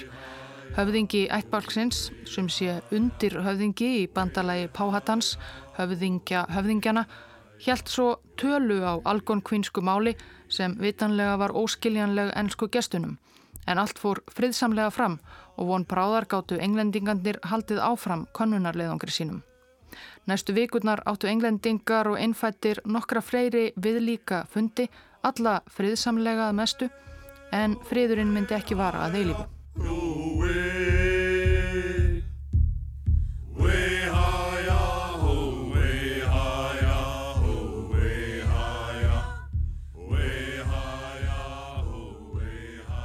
Höfðingi 0.78 1.26
ættbálksins, 1.28 2.00
sem 2.24 2.48
sé 2.48 2.78
undir 2.96 3.36
höfðingi 3.44 3.90
í 3.98 4.08
bandalagi 4.16 4.70
Páhatans, 4.72 5.34
höfðingja 5.76 6.46
höfðingjana, 6.56 7.04
hjælt 7.60 7.92
svo 7.92 8.08
tölu 8.40 8.80
á 8.88 8.96
algonkvinsku 9.12 9.84
máli 9.84 10.16
sem 10.48 10.80
vitanlega 10.80 11.36
var 11.44 11.52
óskiljanleg 11.52 12.32
ennsku 12.32 12.72
gestunum. 12.72 13.20
En 13.68 13.76
allt 13.78 14.00
fór 14.00 14.24
friðsamlega 14.32 14.96
fram 14.96 15.20
og 15.58 15.68
von 15.68 15.84
bráðargátu 15.84 16.64
englendingandir 16.64 17.44
haldið 17.44 17.84
áfram 17.92 18.30
konunarleðangri 18.32 19.20
sínum. 19.20 19.44
Næstu 20.28 20.54
vikurnar 20.54 21.02
áttu 21.06 21.28
englendingar 21.28 22.08
og 22.12 22.20
innfættir 22.20 22.82
nokkra 22.86 23.22
fleiri 23.22 23.72
viðlíka 23.76 24.46
fundi, 24.52 24.90
alla 25.24 25.62
friðsamlega 25.70 26.50
að 26.50 26.60
mestu, 26.62 26.92
en 27.52 27.76
friðurinn 27.90 28.32
myndi 28.34 28.58
ekki 28.58 28.78
vara 28.80 29.08
að 29.08 29.20
eilifu. 29.22 29.50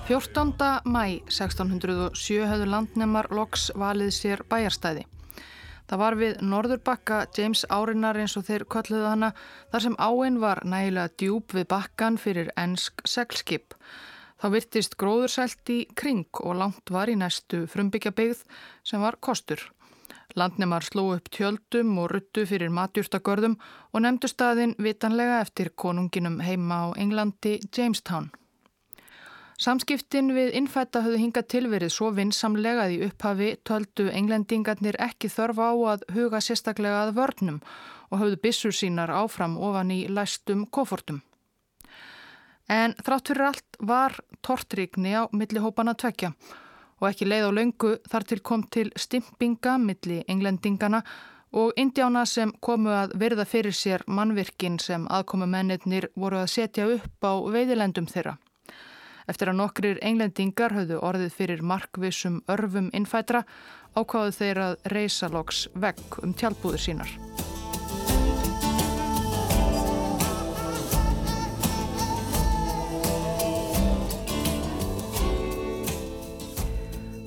Fjórtánda 0.06 0.84
mæ 0.86 1.18
1607 1.26 2.46
höfðu 2.46 2.66
landnemar 2.70 3.26
loks 3.34 3.72
valið 3.74 4.12
sér 4.14 4.42
bæjarstæði. 4.46 5.02
Það 5.86 6.00
var 6.02 6.16
við 6.18 6.40
norðurbakka 6.42 7.20
James 7.36 7.62
Árinar 7.70 8.18
eins 8.18 8.34
og 8.38 8.46
þeir 8.48 8.64
kölluðu 8.66 9.06
hana 9.06 9.30
þar 9.70 9.84
sem 9.84 9.96
áinn 10.02 10.40
var 10.42 10.64
nægilega 10.66 11.14
djúb 11.14 11.54
við 11.54 11.68
bakkan 11.70 12.18
fyrir 12.18 12.50
ennsk 12.58 13.04
seglskip. 13.06 13.76
Þá 14.36 14.46
virtist 14.52 14.98
gróðursælt 15.00 15.70
í 15.72 15.78
kring 15.96 16.42
og 16.42 16.58
langt 16.60 16.92
var 16.92 17.08
í 17.08 17.16
næstu 17.16 17.64
frumbyggja 17.70 18.12
byggð 18.18 18.42
sem 18.84 19.00
var 19.00 19.16
kostur. 19.20 19.62
Landnemar 20.36 20.84
sló 20.84 21.06
upp 21.14 21.30
tjöldum 21.32 21.94
og 22.02 22.10
ruttu 22.12 22.44
fyrir 22.50 22.72
matjúrstagörðum 22.74 23.54
og 23.94 24.02
nefndu 24.04 24.28
staðin 24.28 24.74
vitanlega 24.82 25.38
eftir 25.40 25.70
konunginum 25.72 26.42
heima 26.44 26.82
á 26.82 26.86
Englandi 27.00 27.56
Jamestown. 27.70 28.28
Samskiptin 29.56 30.34
við 30.36 30.50
innfætta 30.58 31.00
höfðu 31.00 31.18
hingað 31.22 31.46
tilverið 31.54 31.92
svo 31.94 32.10
vinsamlega 32.12 32.82
að 32.84 32.90
í 32.92 32.98
upphafi 33.06 33.46
töldu 33.64 34.10
englendingarnir 34.12 34.98
ekki 35.00 35.30
þörf 35.32 35.62
á 35.64 35.72
að 35.92 36.04
huga 36.12 36.42
sérstaklega 36.44 37.06
að 37.06 37.14
vörnum 37.16 37.62
og 38.10 38.20
höfðu 38.20 38.40
bissur 38.42 38.76
sínar 38.76 39.14
áfram 39.16 39.56
ofan 39.56 39.94
í 39.94 40.02
læstum 40.12 40.66
kofortum. 40.68 41.22
En 42.68 42.92
þrátt 43.00 43.32
fyrir 43.32 43.48
allt 43.48 43.80
var 43.80 44.18
tortrygni 44.44 45.16
á 45.16 45.24
milli 45.32 45.64
hópana 45.64 45.96
tvekja 45.96 46.34
og 47.00 47.08
ekki 47.08 47.28
leið 47.28 47.48
á 47.48 47.56
laungu 47.56 47.96
þar 48.12 48.28
til 48.28 48.40
kom 48.44 48.68
til 48.68 48.90
stimpinga 48.92 49.78
milli 49.80 50.22
englendingana 50.28 51.00
og 51.56 51.72
indjána 51.80 52.26
sem 52.28 52.52
komu 52.60 52.92
að 52.92 53.16
verða 53.16 53.48
fyrir 53.48 53.72
sér 53.72 54.04
mannvirkin 54.04 54.76
sem 54.82 55.08
aðkomu 55.08 55.48
mennirnir 55.48 56.10
voru 56.14 56.42
að 56.42 56.52
setja 56.58 56.90
upp 56.98 57.24
á 57.24 57.32
veiðilendum 57.40 58.10
þeirra. 58.10 58.36
Eftir 59.26 59.50
að 59.50 59.58
nokkrir 59.58 59.98
englendingar 60.06 60.74
höfðu 60.76 61.00
orðið 61.02 61.32
fyrir 61.34 61.62
markvissum 61.66 62.42
örfum 62.52 62.92
innfætra 62.94 63.42
ákváðu 63.96 64.36
þeir 64.38 64.62
að 64.62 64.76
reysa 64.92 65.30
loks 65.32 65.66
vegg 65.74 66.20
um 66.22 66.34
tjálpúður 66.36 66.82
sínar. 66.86 67.10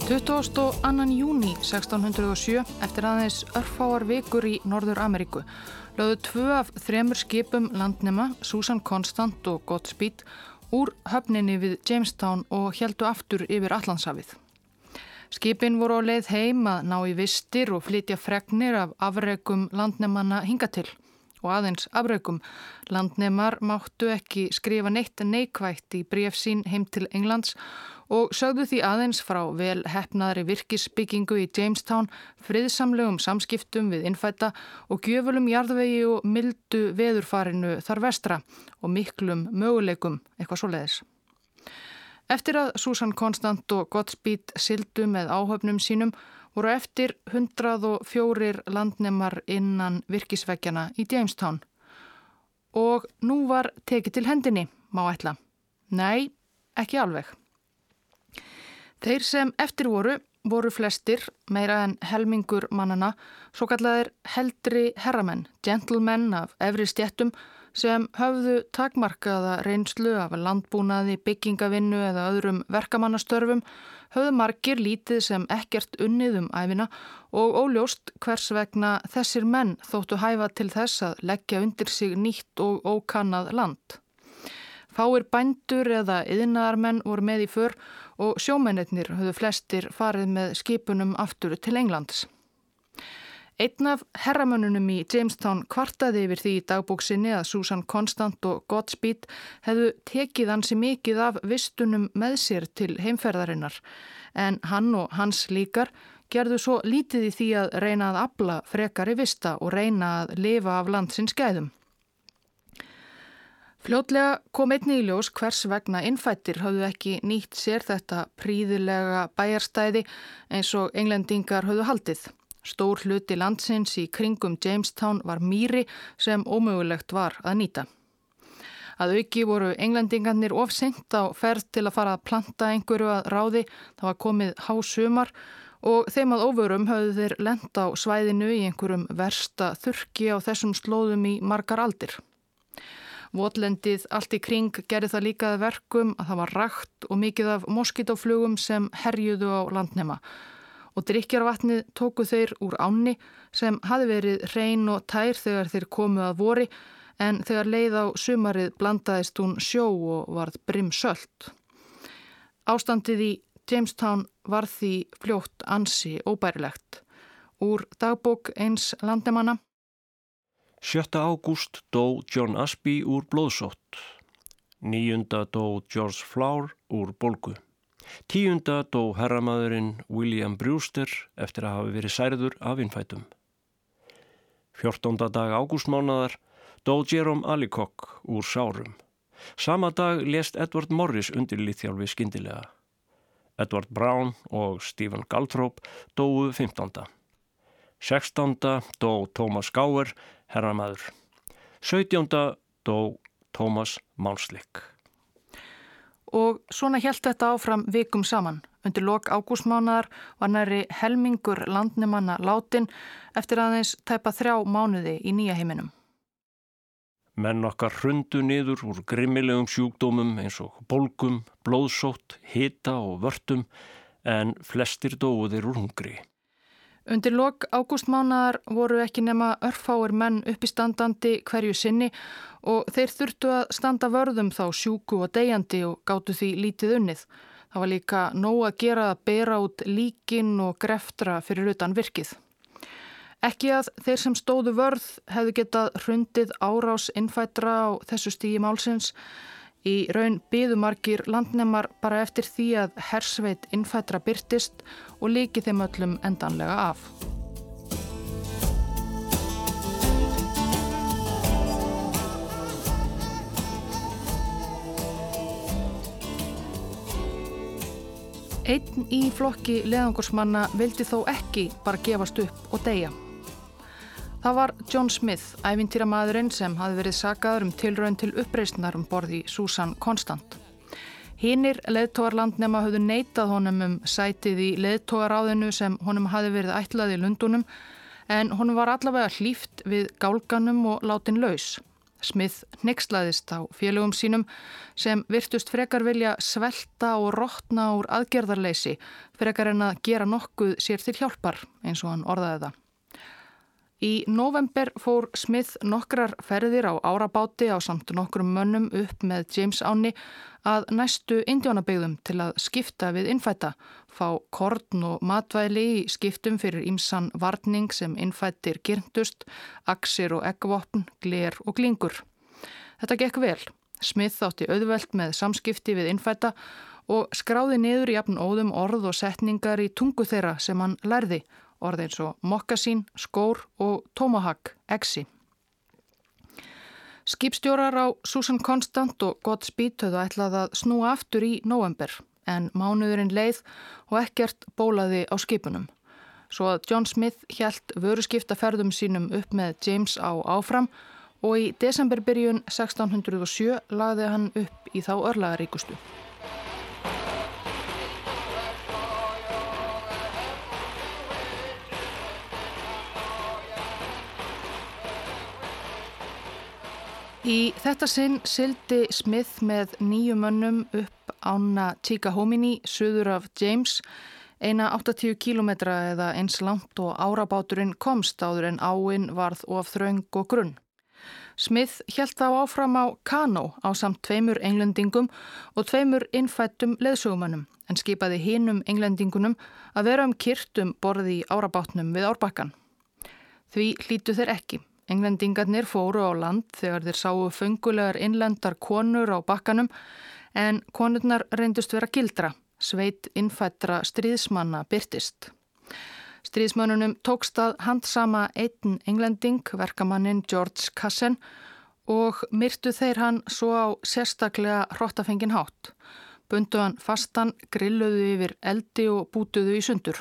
Tuttúast 0.10 0.58
annan 0.82 1.12
júni 1.13 1.51
1607 1.62 2.63
eftir 2.82 3.06
aðeins 3.06 3.44
örfáar 3.53 4.08
vikur 4.10 4.48
í 4.50 4.56
Norður 4.65 5.03
Ameríku 5.03 5.44
lögðu 6.00 6.15
tvö 6.25 6.46
af 6.56 6.72
þremur 6.82 7.20
skipum 7.20 7.68
landnema 7.77 8.32
Susan 8.41 8.79
Constant 8.82 9.46
og 9.51 9.62
Godspeed 9.70 10.24
úr 10.75 10.93
höfninni 11.09 11.57
við 11.61 11.77
Jamestown 11.89 12.45
og 12.53 12.71
heldu 12.77 13.07
aftur 13.09 13.45
yfir 13.49 13.73
Allandsafið. 13.73 14.35
Skipin 15.29 15.77
voru 15.81 16.00
á 16.01 16.07
leið 16.07 16.31
heim 16.33 16.65
að 16.70 16.87
ná 16.89 16.98
í 17.05 17.13
vistir 17.17 17.70
og 17.75 17.83
flytja 17.85 18.17
fregnir 18.17 18.77
af 18.79 18.96
afregum 18.98 19.67
landnemanna 19.72 20.41
hinga 20.48 20.70
til 20.74 20.87
og 21.44 21.51
aðeins 21.55 21.87
afregum. 21.96 22.41
Landnemar 22.91 23.59
máttu 23.61 24.09
ekki 24.11 24.50
skrifa 24.55 24.91
neitt 24.91 25.22
neikvægt 25.24 25.96
í 25.96 26.03
bref 26.03 26.35
sín 26.35 26.65
heim 26.67 26.85
til 26.85 27.07
Englands 27.13 27.55
og 28.09 28.33
sögðu 28.33 28.65
því 28.69 28.79
aðeins 28.85 29.22
frá 29.25 29.41
vel 29.55 29.83
hefnaðri 29.89 30.45
virkisbyggingu 30.50 31.37
í 31.43 31.45
Jamestown, 31.55 32.09
friðsamlegum 32.41 33.19
samskiptum 33.22 33.91
við 33.93 34.07
innfætta 34.09 34.51
og 34.89 35.05
gjöfulum 35.05 35.50
jarðvegi 35.51 36.01
og 36.09 36.25
mildu 36.25 36.89
veðurfarinu 36.98 37.77
þar 37.85 38.03
vestra 38.07 38.41
og 38.81 38.93
miklum 38.93 39.45
möguleikum, 39.53 40.19
eitthvað 40.39 40.63
svo 40.63 40.72
leiðis. 40.74 41.00
Eftir 42.29 42.59
að 42.61 42.75
Susan 42.77 43.13
Constant 43.17 43.72
og 43.74 43.89
Godspeed 43.93 44.53
sildu 44.57 45.07
með 45.09 45.31
áhöfnum 45.33 45.79
sínum 45.81 46.13
voru 46.57 46.69
eftir 46.74 47.15
104 47.31 48.65
landnemar 48.69 49.41
innan 49.48 50.03
virkisvegjana 50.09 50.89
í 50.98 51.05
Jamestown 51.09 51.61
og 52.77 53.05
nú 53.25 53.48
var 53.50 53.72
tekið 53.89 54.13
til 54.13 54.27
hendinni, 54.29 54.67
má 54.93 55.07
ætla. 55.09 55.35
Nei, 55.89 56.29
ekki 56.77 57.00
alveg. 57.01 57.25
Þeir 59.00 59.24
sem 59.24 59.51
eftir 59.64 59.88
voru, 59.88 60.18
voru 60.44 60.70
flestir, 60.75 61.22
meira 61.48 61.85
en 61.85 61.94
helmingur 62.03 62.66
mannana, 62.75 63.14
svo 63.55 63.68
kallaðir 63.72 64.09
heldri 64.33 64.90
herramenn, 65.00 65.46
gentlemen 65.64 66.33
af 66.35 66.51
efri 66.59 66.88
stjettum 66.90 67.31
sem 67.79 68.09
höfðu 68.18 68.57
takmarkaða 68.75 69.62
reynslu 69.64 70.18
af 70.20 70.35
landbúnaði, 70.35 71.16
byggingavinnu 71.24 72.01
eða 72.09 72.25
öðrum 72.33 72.59
verkamannastörfum, 72.68 73.62
höfðu 74.18 74.33
margir 74.35 74.81
lítið 74.83 75.22
sem 75.24 75.48
ekkert 75.53 75.96
unnið 76.03 76.42
um 76.42 76.51
æfina 76.51 76.90
og 77.31 77.55
óljóst 77.62 78.12
hvers 78.20 78.50
vegna 78.51 78.98
þessir 79.14 79.48
menn 79.48 79.77
þóttu 79.85 80.20
hæfa 80.20 80.50
til 80.59 80.68
þess 80.75 81.05
að 81.07 81.24
leggja 81.31 81.64
undir 81.64 81.94
sig 81.94 82.18
nýtt 82.20 82.66
og 82.68 82.83
ókannað 82.83 83.53
land. 83.55 84.00
Fáir 84.90 85.24
bændur 85.31 85.88
eða 86.01 86.24
yðinarmenn 86.27 87.03
voru 87.05 87.24
með 87.24 87.46
í 87.46 87.48
för 87.48 87.77
og 88.20 88.42
sjómennir 88.42 89.10
höfðu 89.16 89.34
flestir 89.38 89.88
farið 89.96 90.36
með 90.36 90.60
skipunum 90.60 91.16
aftur 91.18 91.55
til 91.55 91.79
Englands. 91.79 92.25
Einn 93.60 93.90
af 93.92 94.05
herramönnunum 94.24 94.86
í 94.94 95.01
Jamestown 95.03 95.66
kvartaði 95.68 96.22
yfir 96.27 96.40
því 96.40 96.51
í 96.55 96.62
dagbóksinni 96.72 97.34
að 97.36 97.48
Susan 97.50 97.82
Constant 97.92 98.46
og 98.48 98.62
Godspeed 98.72 99.27
hefðu 99.66 99.90
tekið 100.08 100.51
hansi 100.53 100.77
mikið 100.79 101.20
af 101.25 101.42
vistunum 101.44 102.05
með 102.16 102.38
sér 102.40 102.70
til 102.72 102.94
heimferðarinnar 103.03 103.82
en 104.40 104.62
hann 104.72 104.94
og 104.96 105.12
hans 105.20 105.50
líkar 105.51 105.92
gerðu 106.32 106.62
svo 106.62 106.77
lítið 106.86 107.27
í 107.27 107.34
því 107.36 107.50
að 107.64 107.75
reyna 107.84 108.14
að 108.14 108.22
abla 108.24 108.58
frekari 108.70 109.18
vista 109.20 109.58
og 109.60 109.74
reyna 109.75 110.14
að 110.22 110.34
lifa 110.40 110.79
af 110.79 110.94
landsins 110.96 111.36
gæðum. 111.36 111.72
Fljótlega 113.79 114.42
kom 114.51 114.74
einni 114.75 114.98
í 115.00 115.03
ljós 115.07 115.29
hvers 115.39 115.61
vegna 115.72 116.01
innfættir 116.03 116.57
hafðu 116.59 116.83
ekki 116.89 117.13
nýtt 117.24 117.55
sér 117.55 117.85
þetta 117.87 118.25
príðilega 118.35 119.22
bæjarstæði 119.39 120.01
eins 120.51 120.74
og 120.75 120.92
englendingar 121.00 121.68
hafðu 121.70 121.85
haldið. 121.87 122.25
Stór 122.59 123.00
hluti 123.05 123.37
landsins 123.39 123.96
í 124.01 124.09
kringum 124.11 124.57
Jamestown 124.59 125.24
var 125.24 125.39
mýri 125.39 125.85
sem 126.20 126.44
ómögulegt 126.44 127.15
var 127.15 127.39
að 127.39 127.57
nýta. 127.61 127.87
Að 129.00 129.15
auki 129.15 129.46
voru 129.48 129.72
englendingarnir 129.79 130.51
ofsengt 130.51 131.15
á 131.15 131.31
ferð 131.31 131.70
til 131.72 131.87
að 131.87 131.96
fara 131.96 132.18
að 132.18 132.25
planta 132.27 132.74
einhverju 132.74 133.11
að 133.15 133.29
ráði, 133.31 133.65
það 133.96 134.09
var 134.09 134.22
komið 134.25 134.55
hásumar 134.68 135.31
og 135.87 136.09
þeim 136.11 136.35
að 136.35 136.48
ofurum 136.50 136.89
hafðu 136.92 137.13
þeir 137.22 137.35
lenda 137.48 137.87
á 137.87 137.96
svæðinu 137.96 138.51
í 138.51 138.65
einhverjum 138.68 139.07
versta 139.07 139.72
þurki 139.79 140.33
á 140.35 140.37
þessum 140.44 140.75
slóðum 140.75 141.24
í 141.31 141.39
margar 141.39 141.79
aldir. 141.79 142.20
Votlendið 143.35 144.07
allt 144.09 144.33
í 144.33 144.39
kring 144.42 144.72
gerði 144.89 145.11
það 145.11 145.25
líkað 145.27 145.59
verkum 145.61 146.13
að 146.18 146.29
það 146.31 146.39
var 146.39 146.53
rægt 146.57 147.07
og 147.09 147.20
mikið 147.22 147.50
af 147.55 147.68
moskítoflugum 147.70 148.55
sem 148.57 148.87
herjuðu 149.03 149.51
á 149.53 149.61
landnema. 149.70 150.18
Og 150.98 151.05
drikjarvatnið 151.05 151.83
tóku 151.94 152.25
þeir 152.25 152.55
úr 152.65 152.77
áni 152.81 153.13
sem 153.53 153.77
hafi 153.85 154.09
verið 154.09 154.48
reyn 154.55 154.89
og 154.89 155.05
tær 155.05 155.37
þegar 155.37 155.70
þeir 155.70 155.85
komu 155.94 156.25
að 156.25 156.42
vori 156.42 156.68
en 157.22 157.44
þegar 157.46 157.70
leið 157.70 158.00
á 158.01 158.05
sumarið 158.18 158.74
blandaðist 158.81 159.44
hún 159.44 159.55
sjó 159.61 159.85
og 159.94 160.33
varð 160.33 160.57
brim 160.65 160.89
söllt. 160.89 161.51
Ástandið 162.65 163.22
í 163.22 163.31
Jamestown 163.70 164.25
var 164.50 164.65
því 164.65 164.94
fljótt 165.22 165.65
ansi 165.70 166.18
óbærilegt. 166.25 167.03
Úr 167.61 167.85
dagbók 168.01 168.50
eins 168.57 168.96
landemanna 169.05 169.59
7. 170.81 171.15
ágúst 171.15 171.83
dó 171.92 172.20
John 172.25 172.55
Asby 172.55 173.03
úr 173.03 173.25
blóðsótt. 173.27 173.98
9. 174.79 175.27
dó 175.51 175.83
George 175.92 176.24
Flower 176.24 176.72
úr 176.87 177.11
bolgu. 177.20 177.53
10. 178.27 178.63
dó 178.89 179.13
herramadurinn 179.13 180.00
William 180.07 180.55
Brewster 180.55 181.09
eftir 181.35 181.68
að 181.68 181.75
hafa 181.75 181.92
verið 181.98 182.15
særður 182.15 182.55
af 182.63 182.79
innfætum. 182.79 183.25
14. 184.79 185.20
dag 185.27 185.51
ágústmánadar 185.51 186.39
dó 186.87 187.03
Jerome 187.03 187.44
Allicock 187.44 188.22
úr 188.24 188.44
sárum. 188.44 188.96
Sama 189.57 189.92
dag 189.92 190.24
lést 190.24 190.55
Edward 190.55 190.96
Morris 190.96 191.29
undir 191.29 191.59
líþjálfi 191.59 192.07
skindilega. 192.07 192.72
Edward 193.59 193.92
Brown 193.92 194.31
og 194.50 194.79
Stephen 194.81 195.27
Galtrop 195.27 195.83
dóu 196.15 196.53
15. 196.55 197.03
16. 198.00 198.55
dó 199.00 199.27
Tómas 199.27 199.72
Gáer, 199.75 200.15
herramæður. 200.53 201.09
17. 201.81 202.27
dó 202.85 203.20
Tómas 203.55 203.98
Mánslik. 204.18 204.81
Og 206.33 206.59
svona 206.70 207.00
helt 207.01 207.24
þetta 207.25 207.53
áfram 207.55 207.85
vikum 207.90 208.24
saman. 208.24 208.62
Undir 208.85 209.03
lok 209.03 209.27
ágústmánaðar 209.33 210.07
var 210.40 210.51
næri 210.53 210.83
helmingur 211.01 211.66
landnemanna 211.68 212.38
látin 212.40 212.88
eftir 213.35 213.59
aðeins 213.59 213.96
tæpa 214.05 214.31
þrjá 214.31 214.62
mánuði 214.64 215.18
í 215.25 215.33
nýja 215.35 215.57
heiminum. 215.57 215.90
Menn 217.40 217.64
okkar 217.64 217.94
hrundu 218.01 218.42
niður 218.44 218.83
úr 218.92 219.03
grimmilegum 219.07 219.68
sjúkdómum 219.68 220.35
eins 220.42 220.59
og 220.64 220.75
bólgum, 220.92 221.44
blóðsótt, 221.64 222.38
hita 222.44 222.98
og 223.00 223.22
vörtum 223.24 223.66
en 224.27 224.53
flestir 224.64 225.16
dóðir 225.16 225.68
úr 225.72 225.79
hungri. 225.79 226.18
Undir 227.09 227.33
lok 227.33 227.65
ágústmánaðar 227.74 228.59
voru 228.69 229.00
ekki 229.01 229.24
nema 229.25 229.55
örfáir 229.65 230.11
menn 230.13 230.43
uppistandandi 230.50 231.39
hverju 231.50 231.74
sinni 231.74 232.09
og 232.69 232.91
þeir 232.93 233.13
þurftu 233.15 233.53
að 233.55 233.72
standa 233.74 234.09
vörðum 234.13 234.51
þá 234.53 234.65
sjúku 234.77 235.24
og 235.25 235.31
deyjandi 235.33 235.81
og 235.87 236.03
gáttu 236.05 236.35
því 236.37 236.50
lítið 236.65 236.93
unnið. 237.00 237.24
Það 237.69 237.81
var 237.83 237.91
líka 237.93 238.22
nóg 238.33 238.59
að 238.67 238.77
gera 238.83 239.07
að 239.09 239.24
bera 239.25 239.57
út 239.63 239.85
líkin 239.89 240.53
og 240.61 240.77
greftra 240.81 241.39
fyrir 241.45 241.72
utan 241.74 241.98
virkið. 241.98 242.35
Ekki 243.45 243.72
að 243.72 243.89
þeir 244.03 244.19
sem 244.19 244.35
stóðu 244.35 244.75
vörð 244.77 245.05
hefðu 245.31 245.55
getað 245.61 245.93
hrundið 246.03 246.53
árás 246.61 247.07
innfætra 247.15 247.75
á 247.87 247.89
þessu 248.09 248.35
stígi 248.35 248.59
málsins 248.61 249.13
Í 249.87 250.09
raun 250.11 250.42
byðumarkir 250.51 251.24
landnemar 251.31 251.87
bara 252.03 252.20
eftir 252.25 252.44
því 252.44 252.68
að 252.81 252.98
hersveit 253.13 253.68
innfættra 253.72 254.20
byrtist 254.20 254.83
og 255.22 255.31
líki 255.31 255.63
þeim 255.63 255.85
öllum 255.85 256.18
endanlega 256.27 256.75
af. 256.92 257.05
Einn 268.70 269.07
í 269.09 269.24
flokki 269.33 269.79
leðangursmanna 269.87 270.68
vildi 270.77 271.07
þó 271.07 271.24
ekki 271.31 271.70
bara 271.87 272.03
gefast 272.05 272.44
upp 272.44 272.75
og 272.75 272.83
deyja. 272.85 273.15
Það 274.39 274.55
var 274.55 274.71
John 274.87 275.09
Smith, 275.11 275.57
æfintýramadurinn 275.67 276.47
sem 276.55 276.77
hafi 276.79 276.95
verið 276.95 277.15
sagaður 277.17 277.65
um 277.65 277.71
tilraun 277.75 278.15
til 278.15 278.29
uppreysnar 278.39 278.95
um 278.95 279.03
borði 279.03 279.41
Susan 279.51 279.97
Constant. 279.99 280.55
Hinnir 281.41 281.81
leðtógarlandnema 281.91 282.85
höfðu 282.85 283.01
neitað 283.03 283.51
honum 283.51 283.83
um 283.83 283.97
sætið 284.07 284.63
í 284.63 284.69
leðtógaráðinu 284.79 285.73
sem 285.75 285.99
honum 286.07 286.31
hafi 286.31 286.53
verið 286.55 286.71
ætlað 286.77 287.17
í 287.17 287.19
Lundunum 287.19 287.67
en 288.31 288.55
honum 288.55 288.79
var 288.79 288.93
allavega 288.95 289.27
hlýft 289.35 289.83
við 289.83 290.07
gálganum 290.23 290.85
og 290.93 291.03
látin 291.03 291.43
laus. 291.43 291.75
Smith 292.23 292.63
nexlaðist 292.83 293.51
á 293.51 293.67
félögum 293.75 294.15
sínum 294.15 294.47
sem 294.95 295.25
virtust 295.27 295.71
frekar 295.71 296.07
vilja 296.07 296.37
svelta 296.39 297.17
og 297.19 297.33
rótna 297.35 297.91
úr 297.99 298.07
aðgerðarleysi 298.07 298.95
frekar 299.39 299.75
en 299.75 299.89
að 299.91 299.99
gera 300.07 300.27
nokkuð 300.27 300.77
sér 300.79 301.03
til 301.03 301.19
hjálpar 301.19 301.59
eins 301.83 302.07
og 302.07 302.15
hann 302.15 302.27
orðaði 302.27 302.69
það. 302.69 302.85
Í 304.00 304.24
november 304.31 304.94
fór 304.96 305.25
Smith 305.35 305.75
nokkrar 305.83 306.31
ferðir 306.40 306.85
á 306.88 306.96
árabáti 307.03 307.68
á 307.68 307.83
samt 307.83 308.14
nokkrum 308.16 308.53
mönnum 308.55 308.85
upp 308.96 309.25
með 309.27 309.50
James 309.57 309.81
Áni 309.83 310.14
að 310.64 310.88
næstu 310.96 311.42
indjónabegðum 311.44 312.16
til 312.24 312.38
að 312.46 312.53
skipta 312.64 313.12
við 313.12 313.27
innfætta, 313.33 313.74
fá 314.07 314.40
korn 314.55 315.03
og 315.03 315.20
matvæli 315.20 315.85
í 315.98 316.07
skiptum 316.07 316.55
fyrir 316.64 316.88
ímsan 316.88 317.27
varning 317.35 317.92
sem 317.92 318.16
innfættir 318.16 318.79
girndust, 318.88 319.44
aksir 319.83 320.38
og 320.38 320.48
eggvopn, 320.48 321.03
gler 321.20 321.59
og 321.66 321.75
glingur. 321.75 322.24
Þetta 323.03 323.20
gekk 323.20 323.44
vel. 323.44 323.59
Smith 324.00 324.40
átti 324.48 324.64
auðvelt 324.72 325.12
með 325.12 325.35
samskipti 325.35 325.98
við 325.98 326.14
innfætta 326.14 326.53
og 327.12 327.27
skráði 327.35 327.81
niður 327.83 328.16
jafn 328.16 328.40
óðum 328.40 328.72
orð 328.72 329.12
og 329.12 329.18
setningar 329.18 329.81
í 329.83 329.92
tungu 329.92 330.24
þeirra 330.24 330.55
sem 330.64 330.79
hann 330.79 330.96
lærði 331.03 331.44
orð 331.81 332.05
eins 332.05 332.20
og 332.24 332.37
mokkasín, 332.46 333.05
skór 333.15 333.63
og 333.79 334.03
tomahawk, 334.15 334.75
exi. 334.92 335.25
Skipstjórar 337.29 337.94
á 337.94 338.05
Susan 338.25 338.57
Constant 338.57 339.22
og 339.22 339.37
Godspeed 339.46 340.01
höfðu 340.01 340.24
ætlað 340.24 340.55
að 340.63 340.75
snúa 340.81 341.11
aftur 341.13 341.46
í 341.46 341.59
november 341.61 342.09
en 342.50 342.72
mánuðurinn 342.74 343.29
leið 343.29 343.61
og 344.09 344.18
ekkert 344.24 344.65
bólaði 344.79 345.27
á 345.29 345.35
skipunum. 345.37 345.85
Svo 346.50 346.72
að 346.72 346.89
John 346.89 347.05
Smith 347.05 347.46
hjælt 347.53 347.94
vöruskiptaferðum 347.94 348.89
sínum 348.89 349.29
upp 349.37 349.53
með 349.53 349.77
James 349.85 350.18
á 350.18 350.33
áfram 350.42 350.89
og 351.46 351.53
í 351.61 351.68
desemberbyrjun 351.77 352.63
1607 352.65 353.77
lagði 353.94 354.31
hann 354.33 354.50
upp 354.57 354.89
í 354.98 355.03
þá 355.05 355.13
örlagaríkustu. 355.29 355.98
Í 367.47 367.71
þetta 367.79 368.07
sinn 368.11 368.33
sildi 368.43 369.05
Smith 369.15 369.61
með 369.63 369.93
nýju 370.03 370.33
mönnum 370.35 370.81
upp 370.91 371.31
ána 371.39 371.93
Tikahomini, 372.03 372.81
söður 372.83 373.29
af 373.37 373.45
James, 373.55 374.01
eina 374.59 374.89
80 374.91 375.37
kílometra 375.39 375.93
eða 376.09 376.33
eins 376.35 376.59
langt 376.59 376.99
og 376.99 377.15
árabáturinn 377.15 377.93
komst 377.95 378.43
áður 378.43 378.67
en 378.73 378.81
áinn 378.83 379.29
varð 379.37 379.63
of 379.71 379.87
þraung 379.87 380.25
og 380.35 380.49
grunn. 380.51 380.73
Smith 381.55 382.01
hjælt 382.11 382.35
þá 382.35 382.65
áfram 382.65 382.99
á 382.99 383.05
Kano 383.23 383.71
á 383.87 383.95
samt 383.95 384.19
tveimur 384.27 384.59
englendingum 384.59 385.31
og 385.79 385.87
tveimur 385.87 386.27
innfættum 386.35 386.97
leðsögumannum 386.99 387.69
en 387.87 387.99
skipaði 388.03 388.41
hinnum 388.43 388.83
englendingunum 388.83 389.55
að 389.95 390.11
vera 390.11 390.27
um 390.27 390.35
kyrtum 390.35 390.91
borði 390.99 391.39
í 391.39 391.47
árabátnum 391.47 392.11
við 392.11 392.27
árbakkan. 392.33 392.75
Því 393.71 393.93
hlítu 394.03 394.35
þeir 394.35 394.55
ekki. 394.59 394.83
Englendingarnir 395.09 395.87
fóru 395.89 396.22
á 396.22 396.31
land 396.37 396.67
þegar 396.77 397.05
þeir 397.07 397.17
sáu 397.17 397.45
fengulegar 397.50 398.17
innlendar 398.22 398.75
konur 398.77 399.31
á 399.33 399.39
bakkanum 399.41 399.89
en 400.53 400.81
konurnar 400.93 401.48
reyndust 401.51 401.93
vera 401.93 402.09
gildra, 402.13 402.51
sveit 402.77 403.29
innfættra 403.35 404.03
stríðsmanna 404.05 404.83
byrtist. 404.89 405.50
Stríðsmannunum 406.45 407.17
tókst 407.25 407.59
að 407.59 407.75
handsama 407.83 408.48
einn 408.55 409.00
englending, 409.09 409.61
verkamannin 409.74 410.43
George 410.48 410.93
Cassen 410.95 411.37
og 412.09 412.41
myrtu 412.51 412.93
þeir 412.95 413.22
hann 413.22 413.43
svo 413.50 413.74
á 413.75 413.87
sérstaklega 414.05 414.85
hrottafengin 414.98 415.53
hátt. 415.53 415.93
Bundu 416.50 416.81
hann 416.81 416.98
fastan, 416.98 417.53
grilluðu 417.69 418.25
yfir 418.33 418.55
eldi 418.65 419.09
og 419.11 419.29
bútuðu 419.33 419.77
í 419.77 419.85
sundur. 419.85 420.17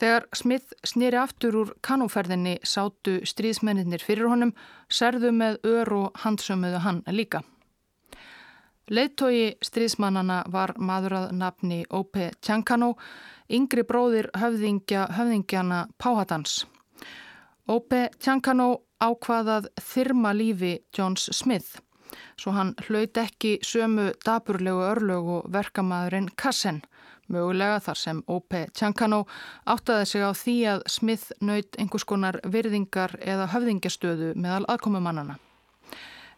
Þegar 0.00 0.26
Smith 0.34 0.74
snýri 0.86 1.18
aftur 1.20 1.56
úr 1.60 1.72
kanúferðinni 1.86 2.58
sátu 2.66 3.20
stríðsmenninir 3.26 4.02
fyrir 4.02 4.28
honum, 4.30 4.54
serðu 4.90 5.30
með 5.32 5.60
ör 5.70 5.92
og 6.00 6.22
handsömuðu 6.24 6.80
hann 6.82 7.02
líka. 7.14 7.44
Leittói 8.90 9.54
stríðsmannana 9.64 10.42
var 10.52 10.74
maður 10.76 11.14
að 11.22 11.30
nafni 11.40 11.78
Ópe 11.88 12.32
Tjankano, 12.44 12.90
yngri 13.48 13.84
bróðir 13.88 14.28
höfðingja 14.36 15.06
höfðingjana 15.16 15.86
Páhatans. 15.96 16.64
Ópe 17.64 18.10
Tjankano 18.18 18.82
ákvaðað 19.00 19.70
þyrma 19.80 20.34
lífi 20.36 20.74
Johns 20.92 21.30
Smith, 21.32 21.78
svo 22.36 22.52
hann 22.52 22.74
hlaut 22.86 23.16
ekki 23.16 23.56
sömu 23.64 24.10
daburlegu 24.26 24.84
örlög 24.90 25.30
og 25.38 25.48
verkamæðurinn 25.54 26.28
Kassen, 26.36 26.82
Mögulega 27.32 27.80
þar 27.80 28.00
sem 28.00 28.22
O.P. 28.28 28.66
Tjankano 28.76 29.22
áttaði 29.64 30.08
sig 30.10 30.24
á 30.24 30.32
því 30.36 30.56
að 30.74 30.82
Smith 30.92 31.32
naut 31.40 31.78
einhvers 31.80 32.04
konar 32.04 32.40
virðingar 32.44 33.16
eða 33.20 33.48
höfðingastöðu 33.54 34.34
meðal 34.36 34.64
aðkomumannana. 34.68 35.38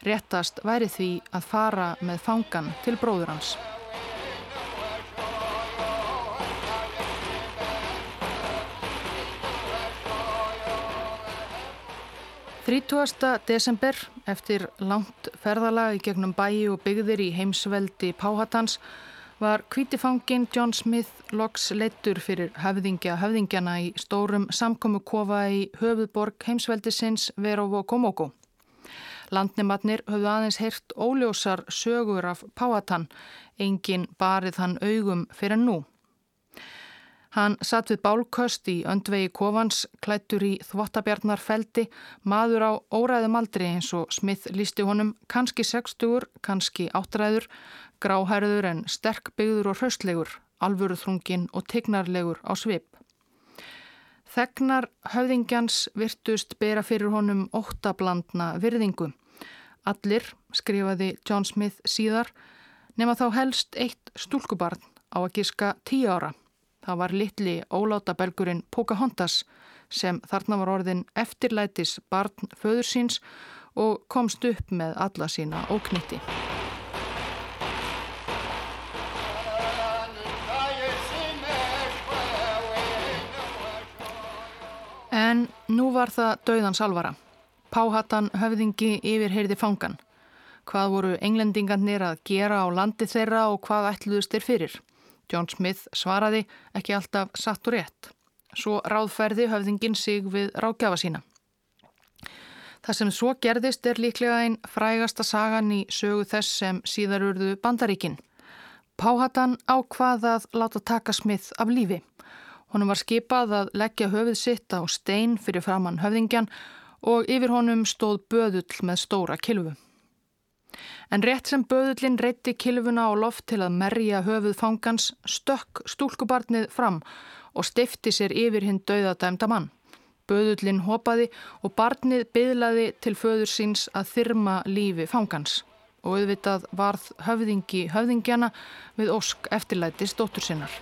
Réttast 0.06 0.60
væri 0.62 0.86
því 0.92 1.10
að 1.34 1.48
fara 1.50 1.88
með 2.04 2.22
fangan 2.22 2.70
til 2.84 2.94
bróður 3.00 3.34
hans. 3.34 3.56
Þrítúasta 12.66 13.36
desember 13.46 13.94
eftir 14.26 14.64
langt 14.82 15.28
ferðalag 15.38 16.00
í 16.00 16.00
gegnum 16.02 16.32
bæi 16.34 16.66
og 16.66 16.80
byggðir 16.82 17.22
í 17.22 17.28
heimsveldi 17.36 18.10
Páhatans 18.18 18.80
var 19.40 19.62
kvítifangin 19.70 20.48
John 20.56 20.72
Smith 20.72 21.10
loks 21.32 21.70
leittur 21.70 22.20
fyrir 22.20 22.52
höfðingja 22.56 23.18
höfðingjana 23.20 23.74
í 23.84 23.90
stórum 24.00 24.46
samkomu 24.50 25.02
kofa 25.04 25.42
í 25.52 25.66
höfuðborg 25.80 26.46
heimsveldisins 26.48 27.28
Verovo 27.36 27.82
Komoko. 27.84 28.30
Landnimatnir 29.30 30.04
höfðu 30.08 30.30
aðeins 30.30 30.60
heyrt 30.62 30.96
óljósar 30.96 31.64
sögur 31.68 32.30
af 32.32 32.44
Páatan, 32.54 33.08
engin 33.58 34.06
barið 34.18 34.62
hann 34.62 34.78
augum 34.80 35.26
fyrir 35.34 35.60
nú. 35.60 35.82
Hann 37.36 37.58
satt 37.60 37.90
við 37.92 38.00
bálköst 38.00 38.68
í 38.72 38.78
öndvegi 38.88 39.28
kofans, 39.36 39.82
klættur 40.00 40.40
í 40.46 40.54
þvottabjarnarfeldi, 40.64 41.82
maður 42.24 42.64
á 42.64 42.72
óræðum 42.96 43.36
aldri 43.36 43.66
eins 43.74 43.90
og 43.92 44.14
Smith 44.14 44.48
lísti 44.56 44.86
honum, 44.88 45.12
kannski 45.28 45.66
sextugur, 45.66 46.24
kannski 46.40 46.88
áttræður, 46.96 47.44
gráhærður 48.02 48.68
en 48.70 48.84
sterkbyggður 48.90 49.70
og 49.72 49.80
hraustlegur, 49.80 50.30
alvöruþrungin 50.64 51.48
og 51.52 51.66
tignarlegur 51.70 52.40
á 52.44 52.52
svip. 52.56 52.96
Þegnar 54.36 54.88
höfðingjans 55.14 55.86
virtust 55.96 56.58
bera 56.60 56.82
fyrir 56.84 57.12
honum 57.14 57.46
óttablandna 57.56 58.56
virðingu. 58.60 59.12
Allir, 59.86 60.26
skrifaði 60.52 61.14
John 61.28 61.46
Smith 61.46 61.78
síðar, 61.86 62.32
nema 62.98 63.14
þá 63.16 63.30
helst 63.36 63.78
eitt 63.78 64.12
stúlkubarn 64.18 64.82
á 65.14 65.22
að 65.22 65.32
giska 65.38 65.76
tíu 65.88 66.10
ára. 66.10 66.34
Það 66.86 67.00
var 67.02 67.14
litli 67.14 67.54
óláta 67.70 68.14
belgurinn 68.18 68.64
Pocahontas 68.70 69.44
sem 69.90 70.20
þarna 70.26 70.60
var 70.62 70.72
orðin 70.74 71.06
eftirlætis 71.18 71.98
barn 72.10 72.50
föður 72.58 72.86
síns 72.86 73.20
og 73.76 74.04
komst 74.12 74.44
upp 74.44 74.70
með 74.70 74.94
alla 75.06 75.30
sína 75.30 75.66
óknitti. 75.70 76.20
En 85.16 85.46
nú 85.72 85.92
var 85.94 86.10
það 86.12 86.42
dauðans 86.44 86.82
alvara. 86.84 87.14
Páhattan 87.72 88.28
höfðingi 88.36 88.98
yfir 89.00 89.32
heyrði 89.32 89.56
fangan. 89.56 89.94
Hvað 90.68 90.90
voru 90.92 91.12
englendingarnir 91.24 92.02
að 92.04 92.20
gera 92.28 92.58
á 92.60 92.66
landi 92.68 93.06
þeirra 93.08 93.46
og 93.52 93.62
hvað 93.64 93.88
ætluðust 93.94 94.34
þeir 94.34 94.44
fyrir? 94.44 94.74
John 95.32 95.48
Smith 95.48 95.86
svaraði 95.96 96.44
ekki 96.76 96.94
alltaf 96.98 97.32
satt 97.38 97.64
og 97.64 97.76
rétt. 97.76 98.10
Svo 98.56 98.82
ráðferði 98.84 99.48
höfðingin 99.52 99.96
sig 99.96 100.28
við 100.32 100.52
ráðgjafa 100.60 101.00
sína. 101.00 101.22
Það 102.84 102.98
sem 102.98 103.10
svo 103.10 103.32
gerðist 103.42 103.86
er 103.88 103.98
líklega 103.98 104.42
einn 104.44 104.60
frægasta 104.68 105.24
sagan 105.26 105.72
í 105.74 105.80
sögu 105.90 106.26
þess 106.28 106.58
sem 106.60 106.82
síðar 106.84 107.24
urðu 107.30 107.56
bandaríkin. 107.62 108.18
Páhattan 109.00 109.56
ákvaðað 109.66 110.46
láta 110.52 110.80
taka 110.80 111.12
Smith 111.16 111.56
af 111.58 111.72
lífi. 111.72 112.02
Honum 112.76 112.90
var 112.92 112.98
skipað 113.00 113.52
að 113.56 113.68
leggja 113.80 114.10
höfuð 114.12 114.34
sitt 114.36 114.74
á 114.76 114.84
stein 114.84 115.38
fyrir 115.40 115.62
framann 115.64 116.02
höfðingjan 116.02 116.50
og 117.08 117.24
yfir 117.24 117.48
honum 117.48 117.86
stóð 117.88 118.18
böðull 118.28 118.82
með 118.84 118.98
stóra 119.00 119.38
kilvu. 119.40 119.70
En 121.08 121.24
rétt 121.24 121.48
sem 121.48 121.64
böðullin 121.64 122.18
reytti 122.20 122.52
kilvuna 122.52 123.06
á 123.08 123.16
loft 123.16 123.46
til 123.48 123.62
að 123.64 123.78
merja 123.80 124.20
höfuð 124.26 124.58
fangans 124.58 125.06
stökk 125.24 125.86
stúlkubarnið 125.88 126.66
fram 126.74 126.98
og 127.56 127.64
stifti 127.64 128.12
sér 128.12 128.34
yfir 128.36 128.68
hinn 128.68 128.82
dauðadæmda 128.84 129.48
mann. 129.48 129.70
Böðullin 130.28 130.82
hopaði 130.84 131.30
og 131.64 131.72
barnið 131.80 132.26
byðlaði 132.36 132.90
til 133.00 133.14
föður 133.16 133.48
síns 133.54 133.86
að 133.96 134.12
þyrma 134.18 134.58
lífi 134.68 135.08
fangans 135.08 135.62
og 136.04 136.20
auðvitað 136.20 136.68
varð 136.76 137.08
höfðingi 137.24 137.86
höfðingjana 137.96 138.52
við 139.00 139.16
ósk 139.16 139.48
eftirlæti 139.48 140.12
stóttur 140.12 140.44
sinnar. 140.44 140.76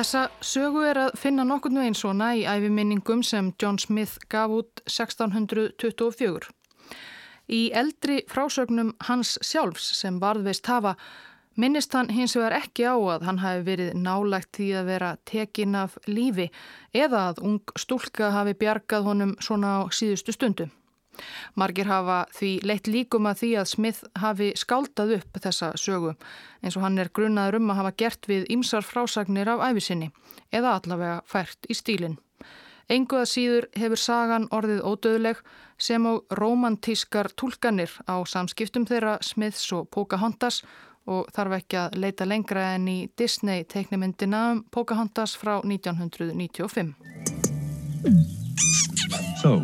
Þessa 0.00 0.20
sögu 0.40 0.80
er 0.88 0.96
að 0.96 1.10
finna 1.20 1.44
nokkurnu 1.44 1.82
eins 1.84 2.00
svona 2.00 2.30
í 2.32 2.46
æfiminningum 2.48 3.20
sem 3.20 3.50
John 3.60 3.76
Smith 3.76 4.14
gaf 4.32 4.54
út 4.56 4.80
1624. 4.88 6.48
Í 7.52 7.58
eldri 7.76 8.16
frásögnum 8.30 8.94
hans 9.10 9.34
sjálfs 9.44 9.90
sem 9.98 10.16
varðveist 10.22 10.72
hafa 10.72 10.94
minnist 11.60 11.92
hann 11.92 12.08
hins 12.16 12.32
vegar 12.38 12.56
ekki 12.62 12.88
á 12.88 12.96
að 12.96 13.28
hann 13.28 13.42
hafi 13.44 13.66
verið 13.68 13.92
nálægt 14.00 14.54
því 14.56 14.70
að 14.80 14.88
vera 14.94 15.14
tekin 15.28 15.76
af 15.82 16.00
lífi 16.08 16.48
eða 16.96 17.26
að 17.34 17.44
ung 17.50 17.76
stúlka 17.76 18.32
hafi 18.32 18.56
bjargað 18.56 19.04
honum 19.10 19.36
svona 19.44 19.82
á 19.84 19.92
síðustu 19.92 20.32
stundu. 20.32 20.70
Margir 21.54 21.90
hafa 21.90 22.22
því 22.36 22.52
leitt 22.66 22.90
líkum 22.90 23.28
að 23.30 23.42
því 23.42 23.50
að 23.60 23.70
Smith 23.72 24.02
hafi 24.22 24.50
skáldað 24.56 25.14
upp 25.18 25.40
þessa 25.44 25.72
sögu 25.80 26.14
eins 26.62 26.76
og 26.76 26.84
hann 26.86 26.98
er 26.98 27.12
grunnaður 27.14 27.60
um 27.60 27.70
að 27.72 27.80
hafa 27.82 27.94
gert 28.04 28.28
við 28.30 28.48
ymsar 28.56 28.86
frásagnir 28.86 29.48
af 29.52 29.64
æfisinni 29.70 30.10
eða 30.52 30.76
allavega 30.80 31.22
fært 31.26 31.70
í 31.70 31.76
stílinn. 31.78 32.18
Enguða 32.90 33.26
síður 33.30 33.66
hefur 33.78 34.00
sagan 34.02 34.48
orðið 34.50 34.80
ódöðleg 34.82 35.42
sem 35.78 36.06
á 36.10 36.18
romantískar 36.34 37.30
tólkanir 37.38 37.92
á 38.10 38.18
samskiptum 38.26 38.86
þeirra 38.88 39.20
Smiths 39.22 39.70
og 39.76 39.86
Pocahontas 39.94 40.64
og 41.10 41.30
þarf 41.34 41.56
ekki 41.60 41.78
að 41.80 41.96
leita 42.02 42.26
lengra 42.26 42.72
en 42.74 42.88
í 42.90 42.98
Disney 43.18 43.64
teiknimyndina 43.64 44.42
um 44.54 44.64
Pocahontas 44.74 45.36
frá 45.38 45.60
1995. 45.62 46.94
So 49.40 49.62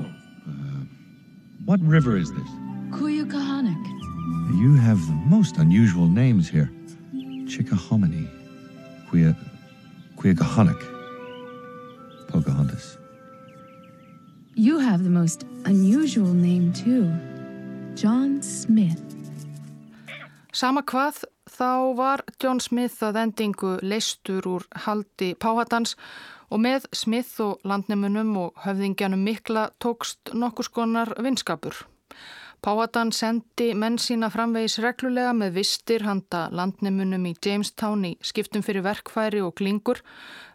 What 1.66 1.80
river 1.82 2.16
is 2.16 2.30
this? 2.32 2.48
Kuyukahanak. 2.90 3.82
You 4.54 4.76
have 4.76 5.04
the 5.08 5.18
most 5.26 5.56
unusual 5.56 6.06
names 6.06 6.48
here. 6.48 6.70
Chickahominy, 7.50 8.28
Quia, 9.10 9.34
Quiagahonik, 10.16 10.80
Pocahontas. 12.28 12.98
You 14.54 14.78
have 14.78 15.02
the 15.02 15.10
most 15.10 15.44
unusual 15.64 16.32
name 16.32 16.72
too. 16.72 17.10
John 17.96 18.42
Smith. 18.42 19.02
Sama 20.52 20.82
hvað, 20.82 21.24
þá 21.50 21.96
var 21.98 22.22
John 22.38 22.60
Smith 22.60 23.02
að 23.02 23.18
endingu 23.24 23.80
leistur 23.82 24.46
úr 24.46 24.62
haldi 24.86 25.34
Páhatans 25.34 25.96
og 25.96 26.35
með 26.54 26.86
Smith 26.94 27.40
og 27.42 27.60
landnemunum 27.66 28.36
og 28.38 28.62
höfðingjanum 28.64 29.22
mikla 29.26 29.70
tókst 29.82 30.32
nokkus 30.34 30.68
konar 30.68 31.12
vinskapur. 31.18 31.74
Páatan 32.62 33.12
sendi 33.12 33.74
menn 33.74 33.98
sína 33.98 34.30
framvegis 34.32 34.78
reglulega 34.82 35.34
með 35.36 35.58
vistir 35.60 36.06
handa 36.06 36.46
landnemunum 36.50 37.26
í 37.28 37.34
Jamestown 37.44 38.04
í 38.08 38.12
skiptum 38.22 38.64
fyrir 38.64 38.82
verkfæri 38.86 39.42
og 39.44 39.54
klingur, 39.58 40.00